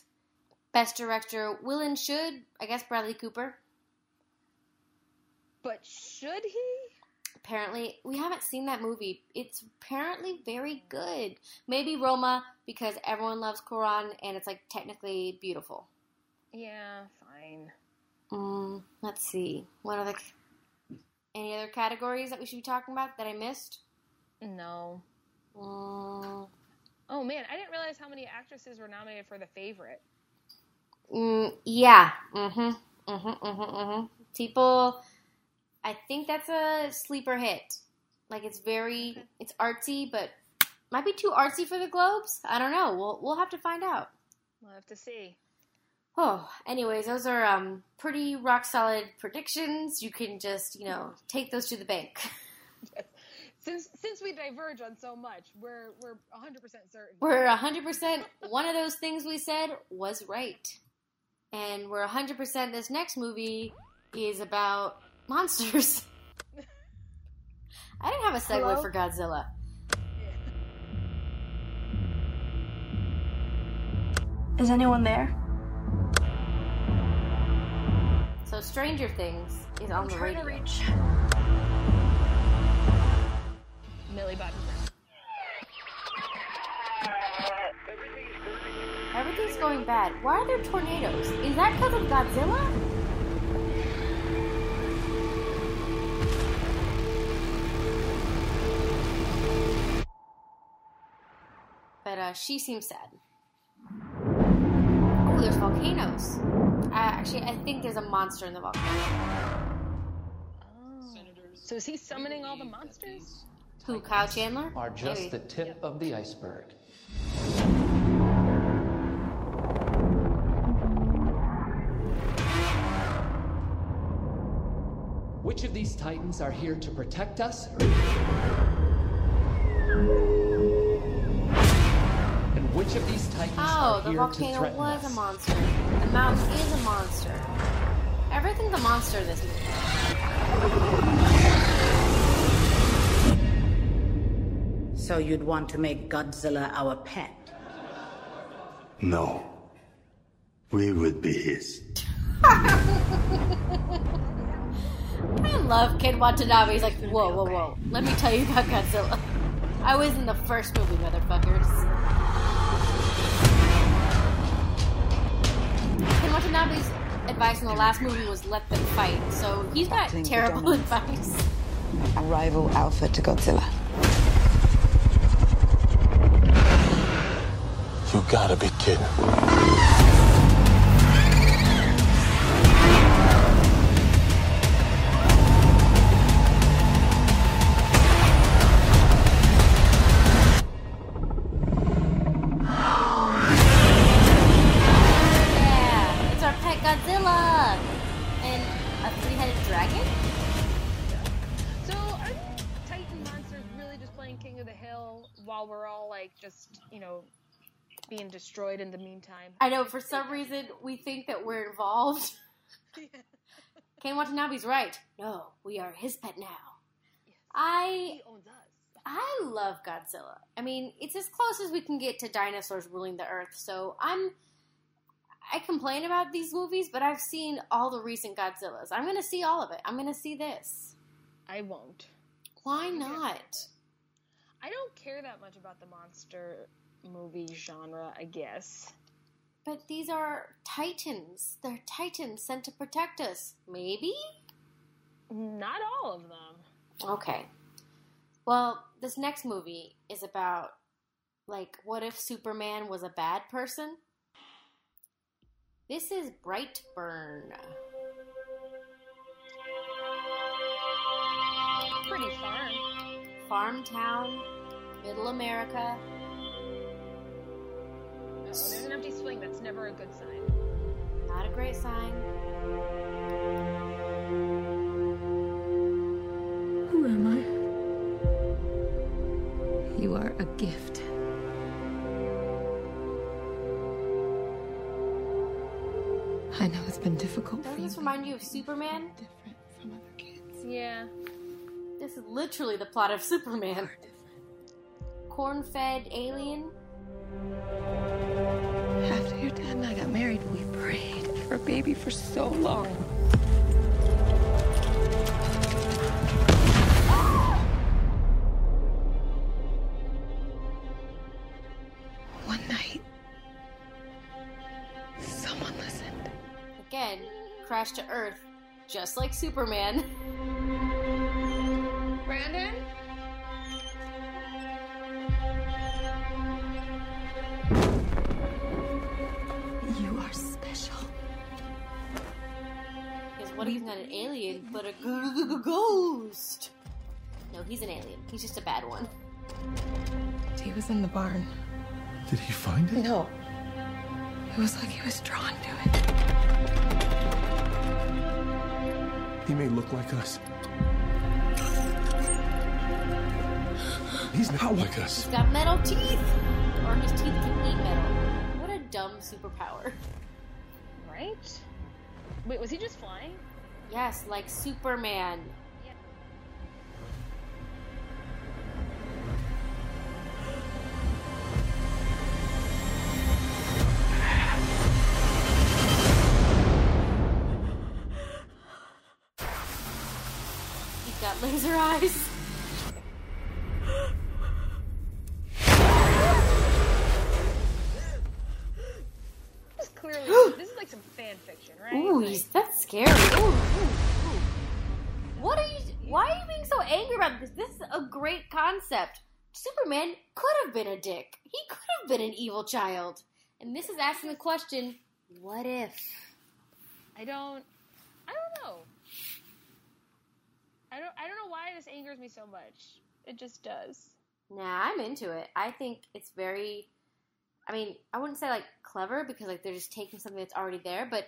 Best 0.73 0.97
director, 0.97 1.59
will 1.61 1.79
and 1.79 1.97
should, 1.97 2.41
I 2.59 2.65
guess 2.65 2.83
Bradley 2.83 3.13
Cooper. 3.13 3.55
But 5.63 5.79
should 5.83 6.43
he? 6.43 6.83
Apparently, 7.35 7.99
we 8.03 8.17
haven't 8.17 8.41
seen 8.41 8.65
that 8.67 8.81
movie. 8.81 9.23
It's 9.35 9.63
apparently 9.81 10.41
very 10.45 10.83
good. 10.89 11.35
Maybe 11.67 11.95
Roma 11.95 12.43
because 12.65 12.95
everyone 13.05 13.39
loves 13.39 13.61
Cuarón 13.61 14.11
and 14.23 14.37
it's 14.37 14.47
like 14.47 14.61
technically 14.69 15.37
beautiful. 15.41 15.87
Yeah, 16.53 17.01
fine. 17.19 17.71
Mm, 18.31 18.83
let's 19.01 19.25
see. 19.25 19.67
What 19.81 19.99
other 19.99 20.13
any 21.35 21.53
other 21.55 21.67
categories 21.67 22.29
that 22.29 22.39
we 22.39 22.45
should 22.45 22.57
be 22.57 22.61
talking 22.61 22.93
about 22.93 23.17
that 23.17 23.27
I 23.27 23.33
missed? 23.33 23.79
No. 24.41 25.03
Mm, 25.55 26.47
Oh 27.09 27.23
man, 27.23 27.45
I 27.49 27.55
didn't 27.55 27.71
realize 27.71 27.97
how 27.97 28.09
many 28.09 28.25
actresses 28.25 28.79
were 28.79 28.87
nominated 28.87 29.27
for 29.27 29.37
The 29.37 29.47
Favorite. 29.47 30.01
mm, 31.13 31.53
yeah. 31.65 32.11
Mm-hmm. 32.33 32.69
Mm-hmm. 33.11 33.45
Mm-hmm. 33.45 33.75
Mm-hmm. 33.75 34.05
People, 34.35 35.03
I 35.83 35.97
think 36.07 36.27
that's 36.27 36.49
a 36.49 36.89
sleeper 36.91 37.37
hit. 37.37 37.75
Like 38.29 38.43
it's 38.43 38.59
very, 38.59 39.17
Okay. 39.17 39.27
it's 39.39 39.53
artsy, 39.59 40.09
but 40.11 40.31
might 40.91 41.05
be 41.05 41.13
too 41.13 41.31
artsy 41.35 41.65
for 41.65 41.79
the 41.79 41.87
Globes. 41.87 42.41
I 42.45 42.59
don't 42.59 42.71
know. 42.71 42.95
We'll 42.95 43.19
we'll 43.21 43.37
have 43.37 43.49
to 43.51 43.57
find 43.57 43.83
out. 43.83 44.09
We'll 44.61 44.73
have 44.73 44.85
to 44.87 44.95
see. 44.95 45.37
Oh, 46.17 46.47
anyways, 46.67 47.05
those 47.05 47.25
are 47.25 47.43
um 47.43 47.83
pretty 47.97 48.35
rock 48.35 48.65
solid 48.65 49.05
predictions. 49.19 50.01
You 50.01 50.11
can 50.11 50.39
just 50.39 50.79
you 50.79 50.85
know 50.85 51.13
take 51.27 51.51
those 51.51 51.67
to 51.69 51.77
the 51.77 51.85
bank. 51.85 52.19
Since 53.65 53.87
since 53.95 54.21
we 54.21 54.33
diverge 54.33 54.81
on 54.81 54.97
so 54.97 55.15
much, 55.15 55.47
we're 55.57 55.91
we're 56.01 56.15
100% 56.35 56.59
certain. 56.91 57.15
We're 57.21 57.47
100% 57.47 58.25
one 58.49 58.65
of 58.65 58.73
those 58.73 58.95
things 58.95 59.23
we 59.23 59.37
said 59.37 59.67
was 59.89 60.21
right. 60.27 60.67
And 61.53 61.89
we're 61.89 62.05
100% 62.05 62.71
this 62.73 62.89
next 62.89 63.15
movie 63.15 63.73
is 64.13 64.41
about 64.41 64.97
monsters. 65.29 66.03
I 68.01 68.09
didn't 68.09 68.23
have 68.23 68.35
a 68.35 68.39
segue 68.39 68.59
Hello? 68.59 68.81
for 68.81 68.91
Godzilla. 68.91 69.45
Is 74.59 74.69
anyone 74.69 75.05
there? 75.05 75.42
So 78.53 78.61
Stranger 78.61 79.09
Things 79.17 79.65
is 79.81 79.89
on 79.89 80.07
the 80.07 80.19
radio. 80.19 80.41
to 80.41 80.45
reach. 80.45 80.81
Millie 84.13 84.35
Bobby 84.35 84.53
Brown. 84.67 84.89
Everything's 89.15 89.57
going 89.57 89.83
bad. 89.85 90.11
Why 90.21 90.35
are 90.35 90.45
there 90.45 90.63
tornadoes? 90.63 91.31
Is 91.31 91.55
that 91.55 91.75
because 91.77 91.95
of 91.95 92.03
Godzilla? 92.07 92.61
But 102.03 102.19
uh, 102.19 102.33
she 102.33 102.59
seems 102.59 102.87
sad. 102.87 103.09
Oh, 104.21 105.39
there's 105.41 105.55
volcanoes. 105.55 106.72
Uh, 106.93 106.97
actually, 106.97 107.41
I 107.41 107.55
think 107.65 107.81
there's 107.81 107.95
a 107.95 108.01
monster 108.01 108.45
in 108.45 108.53
the 108.53 108.59
volcano. 108.59 108.85
Oh. 110.61 111.01
So 111.55 111.73
is 111.75 111.87
he 111.87 111.97
summoning 111.97 112.45
all 112.45 112.55
the 112.55 112.65
monsters? 112.65 113.45
Who, 113.87 113.99
Kyle 113.99 114.27
Chandler? 114.27 114.71
are 114.75 114.91
just 114.91 115.21
Maybe. 115.21 115.29
the 115.31 115.39
tip 115.39 115.79
of 115.81 115.99
the 115.99 116.13
iceberg. 116.13 116.65
Which 125.41 125.63
of 125.63 125.73
these 125.73 125.95
titans 125.95 126.41
are 126.41 126.51
here 126.51 126.75
to 126.75 126.91
protect 126.91 127.41
us? 127.41 127.69
And 132.73 132.79
which 132.79 132.95
of 132.95 133.07
these 133.07 133.27
titans 133.27 133.59
Oh, 133.59 133.61
are 133.61 134.01
the 134.01 134.09
here 134.09 134.17
volcano 134.19 134.57
threaten 134.57 134.77
was 134.77 135.05
us? 135.05 135.11
a 135.11 135.13
monster. 135.13 135.53
The 135.53 136.07
mountain 136.07 136.49
is 136.53 136.73
a 136.73 136.77
monster. 136.77 137.41
Everything's 138.31 138.73
a 138.73 138.77
monster 138.79 139.23
this 139.23 139.43
movie. 139.43 139.59
So 144.95 145.17
you'd 145.19 145.43
want 145.43 145.69
to 145.69 145.77
make 145.77 146.09
Godzilla 146.09 146.71
our 146.73 146.95
pet? 146.95 147.29
No. 149.01 149.45
We 150.71 150.91
would 150.93 151.21
be 151.21 151.33
his. 151.33 151.81
I 152.43 153.99
love 155.67 155.99
Ken 155.99 156.17
Watanabe. 156.17 156.73
He's 156.73 156.81
like, 156.83 156.95
whoa, 157.11 157.35
whoa, 157.35 157.45
whoa. 157.45 157.77
Let 157.91 158.03
me 158.03 158.11
tell 158.13 158.33
you 158.33 158.43
about 158.45 158.65
Godzilla. 158.65 159.19
I 159.83 159.95
was 159.95 160.09
in 160.15 160.25
the 160.25 160.33
first 160.33 160.75
movie, 160.77 160.95
motherfuckers. 160.95 161.67
Ken 165.99 166.31
Watanabe's 166.33 166.87
advice 167.29 167.61
in 167.61 167.67
the 167.67 167.73
last 167.73 168.01
movie 168.01 168.25
was 168.27 168.45
let 168.45 168.67
them 168.69 168.79
fight. 168.95 169.19
So 169.31 169.69
he's 169.73 169.87
got 169.87 170.05
Battling 170.07 170.23
terrible 170.23 170.71
advice. 170.73 171.35
a 172.17 172.21
rival 172.23 172.69
alpha 172.71 173.07
to 173.07 173.21
Godzilla. 173.21 173.63
You 178.13 178.23
gotta 178.29 178.55
be 178.55 178.69
kidding. 178.79 179.92
And 197.43 198.63
a 199.03 199.09
three-headed 199.21 199.55
dragon? 199.67 200.01
So 201.85 201.93
are 201.93 202.31
Titan 202.87 203.23
monsters 203.23 203.63
really 203.77 203.97
just 203.97 204.15
playing 204.15 204.37
King 204.37 204.59
of 204.61 204.65
the 204.65 204.71
Hill 204.71 205.29
while 205.43 205.67
we're 205.67 205.85
all 205.85 206.09
like 206.09 206.31
just, 206.41 206.79
you 206.91 207.01
know, 207.01 207.25
being 208.09 208.29
destroyed 208.29 208.79
in 208.79 208.91
the 208.91 208.97
meantime? 208.97 209.51
I 209.59 209.67
know, 209.69 209.83
for 209.83 209.99
some 209.99 210.31
reason, 210.31 210.67
we 210.81 210.95
think 210.95 211.27
that 211.27 211.45
we're 211.45 211.69
involved. 211.69 212.31
Ken 214.01 214.15
Watanabe's 214.15 214.63
right. 214.63 214.97
No, 215.19 215.47
we 215.65 215.79
are 215.79 215.91
his 215.91 216.15
pet 216.15 216.37
now. 216.37 216.47
I 217.53 218.19
owns 218.25 218.47
us. 218.47 218.53
I 219.05 219.41
love 219.43 219.77
Godzilla. 219.85 220.37
I 220.55 220.61
mean, 220.61 220.93
it's 220.99 221.15
as 221.15 221.27
close 221.27 221.59
as 221.65 221.71
we 221.71 221.81
can 221.81 221.97
get 221.97 222.19
to 222.19 222.29
dinosaurs 222.29 222.87
ruling 222.89 223.17
the 223.17 223.27
earth. 223.27 223.49
So 223.53 223.97
I'm 223.99 224.31
I 225.53 225.59
complain 225.59 226.03
about 226.03 226.31
these 226.31 226.51
movies, 226.51 226.89
but 226.91 227.03
I've 227.03 227.19
seen 227.19 227.59
all 227.69 227.91
the 227.91 228.01
recent 228.01 228.35
Godzillas. 228.35 228.87
I'm 228.91 229.03
going 229.03 229.17
to 229.17 229.23
see 229.23 229.43
all 229.43 229.61
of 229.61 229.69
it. 229.71 229.79
I'm 229.85 229.95
going 229.95 230.11
to 230.11 230.19
see 230.19 230.35
this. 230.35 230.95
I 231.47 231.61
won't. 231.61 232.07
Why 232.63 232.89
not? 232.89 233.55
I 234.63 234.69
don't 234.71 234.95
care 234.95 235.21
that 235.21 235.39
much 235.39 235.55
about 235.55 235.79
the 235.79 235.85
monster 235.85 236.67
movie 237.07 237.53
genre, 237.53 238.11
I 238.17 238.23
guess. 238.23 238.91
But 239.63 239.87
these 239.87 240.09
are 240.09 240.55
titans. 240.65 241.57
They're 241.61 241.81
titans 241.85 242.41
sent 242.41 242.63
to 242.63 242.71
protect 242.71 243.21
us. 243.21 243.53
Maybe? 243.69 244.15
Not 245.29 245.81
all 246.01 246.13
of 246.13 246.23
them. 246.23 247.09
Okay. 247.11 247.45
Well, 248.47 248.83
this 249.01 249.19
next 249.19 249.45
movie 249.45 249.97
is 250.09 250.23
about 250.23 250.71
like 251.45 251.77
what 251.83 252.03
if 252.03 252.19
Superman 252.19 252.87
was 252.87 253.03
a 253.03 253.09
bad 253.09 253.43
person? 253.51 253.97
This 255.89 256.11
is 256.11 256.31
Brightburn. 256.45 257.51
Pretty 262.07 262.29
farm. 262.37 262.71
Farm 263.49 263.83
town, 263.83 264.39
middle 265.03 265.27
America. 265.27 265.97
Oh, 268.31 268.43
there's 268.45 268.85
an 268.85 268.93
empty 268.93 269.11
swing. 269.11 269.41
That's 269.41 269.59
never 269.59 269.87
a 269.87 269.91
good 269.91 270.13
sign. 270.13 270.41
Not 271.27 271.47
a 271.47 271.49
great 271.49 271.75
sign. 271.75 272.13
Who 276.91 277.05
am 277.05 277.27
I? 277.27 277.43
You 280.01 280.15
are 280.15 280.33
a 280.39 280.45
gift. 280.55 281.01
I 286.59 286.67
know 286.67 286.79
it's 286.87 286.97
been 286.97 287.15
difficult 287.15 287.63
for 287.63 287.69
Doesn't 287.69 287.83
you. 287.83 287.87
this 287.89 287.97
remind 287.97 288.25
you 288.25 288.35
of 288.35 288.43
Superman? 288.43 289.09
Different 289.17 289.57
from 289.81 289.91
other 289.91 290.11
kids. 290.17 290.65
Yeah. 290.65 291.05
This 291.99 292.17
is 292.17 292.23
literally 292.27 292.77
the 292.77 292.85
plot 292.85 293.11
of 293.11 293.21
Superman. 293.21 293.89
Corn 295.29 295.63
fed 295.63 296.07
alien. 296.11 296.69
After 299.03 299.37
your 299.37 299.49
dad 299.51 299.77
and 299.77 299.85
I 299.85 299.93
got 299.93 300.09
married, 300.09 300.41
we 300.51 300.59
prayed 300.79 301.27
for 301.47 301.55
a 301.55 301.59
baby 301.59 301.93
for 301.93 302.11
so 302.11 302.47
long. 302.49 302.87
Crash 317.83 317.91
to 317.91 318.09
Earth, 318.09 318.39
just 318.87 319.17
like 319.17 319.33
Superman. 319.33 320.05
Brandon? 322.25 322.73
You 329.99 330.17
are 330.17 330.31
special. 330.31 330.95
Because 333.37 333.51
what 333.57 333.67
if 333.67 333.73
he's 333.73 333.81
not 333.81 333.97
an 333.97 334.13
alien, 334.13 334.69
but 334.71 334.85
a 334.85 334.93
ghost? 335.61 336.69
No, 337.53 337.63
he's 337.63 337.81
an 337.81 337.89
alien. 337.89 338.19
He's 338.31 338.43
just 338.43 338.57
a 338.57 338.61
bad 338.61 338.87
one. 338.87 339.09
He 340.61 340.71
was 340.71 340.89
in 340.89 341.01
the 341.01 341.09
barn. 341.09 341.45
Did 342.29 342.39
he 342.39 342.53
find 342.53 342.89
it? 342.91 343.03
No. 343.03 343.27
It 344.53 344.57
was 344.57 344.77
like 344.77 344.89
he 344.89 345.03
was 345.05 345.19
drawn 345.19 345.51
to 345.51 345.89
it. 345.89 346.12
He 349.47 349.53
may 349.53 349.67
look 349.67 349.91
like 349.91 350.13
us. 350.13 350.39
He's 354.33 354.51
not 354.51 354.75
like 354.75 354.97
us. 354.99 355.25
He's 355.25 355.33
got 355.33 355.51
metal 355.51 355.77
teeth! 355.79 356.19
Or 356.85 356.95
his 356.95 357.11
teeth 357.11 357.33
can 357.33 357.65
eat 357.65 357.77
metal. 357.77 358.03
What 358.61 358.69
a 358.69 358.79
dumb 358.89 359.17
superpower. 359.19 359.91
Right? 361.11 361.59
Wait, 362.45 362.59
was 362.59 362.69
he 362.69 362.77
just 362.77 362.99
flying? 362.99 363.35
Yes, 363.91 364.25
like 364.27 364.49
Superman. 364.49 365.39
Laser 381.73 382.05
eyes. 382.05 382.29
This 389.77 389.87
is 389.87 389.89
clearly 389.95 390.27
this 390.57 390.69
is 390.69 390.77
like 390.77 390.87
some 390.87 390.99
fan 391.17 391.35
fiction, 391.45 391.75
right? 391.83 391.93
Ooh, 391.93 392.21
Like- 392.23 392.51
that's 392.51 392.81
scary. 392.81 393.09
Ooh, 393.09 393.45
ooh, 393.45 393.49
ooh. 393.49 394.39
What 395.39 395.57
are 395.57 395.67
you? 395.67 395.79
Why 396.07 396.29
are 396.29 396.35
you 396.37 396.47
being 396.47 396.65
so 396.65 396.81
angry 396.81 397.15
about 397.15 397.39
this? 397.39 397.49
This 397.51 397.69
is 397.75 397.81
a 397.91 398.01
great 398.09 398.49
concept. 398.49 399.19
Superman 399.53 400.15
could 400.35 400.53
have 400.65 400.73
been 400.73 400.87
a 400.87 400.99
dick. 400.99 401.37
He 401.43 401.57
could 401.69 401.87
have 402.01 402.09
been 402.09 402.21
an 402.21 402.33
evil 402.33 402.63
child. 402.63 403.21
And 403.61 403.75
this 403.75 403.89
is 403.89 403.97
asking 403.99 404.29
the 404.29 404.35
question: 404.35 404.95
What 405.41 405.65
if? 405.65 405.95
I 407.17 407.25
don't 407.25 407.63
I 408.27 408.33
don't 408.33 408.63
know. 408.63 408.79
I 410.93 410.99
don't 410.99 411.11
I 411.17 411.27
don't 411.27 411.37
know 411.37 411.49
why 411.49 411.69
this 411.75 411.87
angers 411.87 412.19
me 412.19 412.29
so 412.29 412.45
much. 412.45 412.99
It 413.25 413.37
just 413.37 413.63
does. 413.63 414.09
Nah, 414.49 414.83
I'm 414.83 414.99
into 414.99 415.31
it. 415.31 415.47
I 415.55 415.71
think 415.71 415.99
it's 416.13 416.31
very. 416.35 416.87
I 417.67 417.71
mean, 417.71 417.95
I 418.13 418.19
wouldn't 418.19 418.39
say 418.39 418.49
like 418.49 418.65
clever 418.83 419.23
because 419.23 419.47
like 419.47 419.63
they're 419.63 419.73
just 419.73 419.93
taking 419.93 420.19
something 420.19 420.39
that's 420.39 420.53
already 420.53 420.81
there, 420.83 421.07
but 421.09 421.27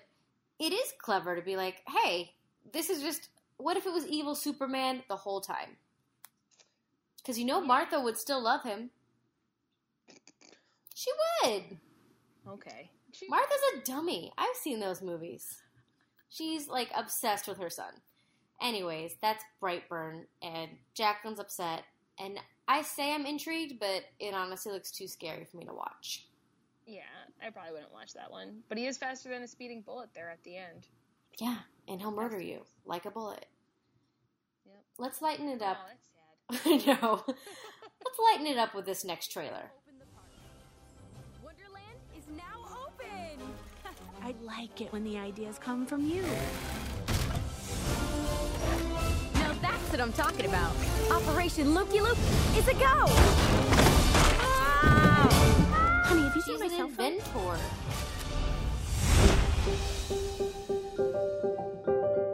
it 0.59 0.73
is 0.73 0.93
clever 1.01 1.35
to 1.35 1.41
be 1.41 1.55
like, 1.55 1.81
hey, 1.87 2.33
this 2.73 2.89
is 2.89 3.01
just. 3.01 3.29
What 3.57 3.77
if 3.77 3.85
it 3.85 3.93
was 3.93 4.05
evil 4.07 4.35
Superman 4.35 5.01
the 5.07 5.15
whole 5.15 5.39
time? 5.39 5.77
Because 7.17 7.39
you 7.39 7.45
know 7.45 7.61
Martha 7.61 8.01
would 8.01 8.17
still 8.17 8.43
love 8.43 8.63
him. 8.63 8.89
She 10.93 11.09
would. 11.43 11.63
Okay. 12.47 12.91
She, 13.13 13.27
Martha's 13.29 13.57
a 13.75 13.79
dummy. 13.85 14.31
I've 14.37 14.57
seen 14.57 14.81
those 14.81 15.01
movies. 15.01 15.61
She's 16.29 16.67
like 16.67 16.89
obsessed 16.93 17.47
with 17.47 17.57
her 17.59 17.69
son. 17.69 17.93
Anyways, 18.61 19.17
that's 19.21 19.43
Brightburn, 19.61 20.25
and 20.41 20.69
Jacqueline's 20.93 21.39
upset. 21.39 21.83
And 22.17 22.39
I 22.67 22.81
say 22.81 23.13
I'm 23.13 23.25
intrigued, 23.25 23.79
but 23.79 24.03
it 24.19 24.33
honestly 24.33 24.71
looks 24.71 24.91
too 24.91 25.07
scary 25.07 25.45
for 25.45 25.57
me 25.57 25.65
to 25.65 25.73
watch. 25.73 26.27
yeah, 26.87 27.01
I 27.45 27.49
probably 27.49 27.73
wouldn't 27.73 27.93
watch 27.93 28.13
that 28.13 28.31
one. 28.31 28.63
But 28.69 28.77
he 28.77 28.87
is 28.87 28.97
faster 28.97 29.29
than 29.29 29.43
a 29.43 29.47
speeding 29.47 29.81
bullet 29.81 30.09
there 30.15 30.29
at 30.29 30.43
the 30.43 30.55
end. 30.55 30.87
Yeah, 31.37 31.57
and 31.87 31.99
he'll 31.99 32.11
murder 32.11 32.39
you 32.39 32.61
like 32.85 33.05
a 33.05 33.11
bullet. 33.11 33.45
Yep. 34.65 34.75
Let's 34.97 35.21
lighten 35.21 35.49
it 35.49 35.61
oh, 35.61 35.67
up. 35.67 35.77
Oh, 35.81 35.87
that's 36.49 36.63
sad. 36.63 36.89
I 36.89 37.01
know. 37.01 37.23
Let's 37.27 38.19
lighten 38.31 38.47
it 38.47 38.57
up 38.57 38.73
with 38.73 38.85
this 38.85 39.03
next 39.03 39.31
trailer. 39.31 39.71
Wonderland 41.43 41.99
is 42.17 42.23
now 42.37 42.83
open. 42.83 43.39
I 44.23 44.33
like 44.43 44.79
it 44.79 44.93
when 44.93 45.03
the 45.03 45.17
ideas 45.17 45.59
come 45.59 45.85
from 45.85 46.07
you. 46.07 46.23
What 49.95 50.03
I'm 50.03 50.11
talking 50.11 50.45
about. 50.45 50.73
Operation 51.09 51.73
Loopy 51.73 52.01
Loop 52.01 52.17
is 52.57 52.67
a 52.67 52.73
go. 52.73 53.05
Ah! 54.43 55.29
Honey, 56.03 56.23
have 56.23 56.35
you 56.35 56.41
seen 56.41 56.55
She's 56.55 56.59
my 56.59 56.67
cell 56.67 56.89
phone? 56.89 57.13
inventor. 57.13 57.55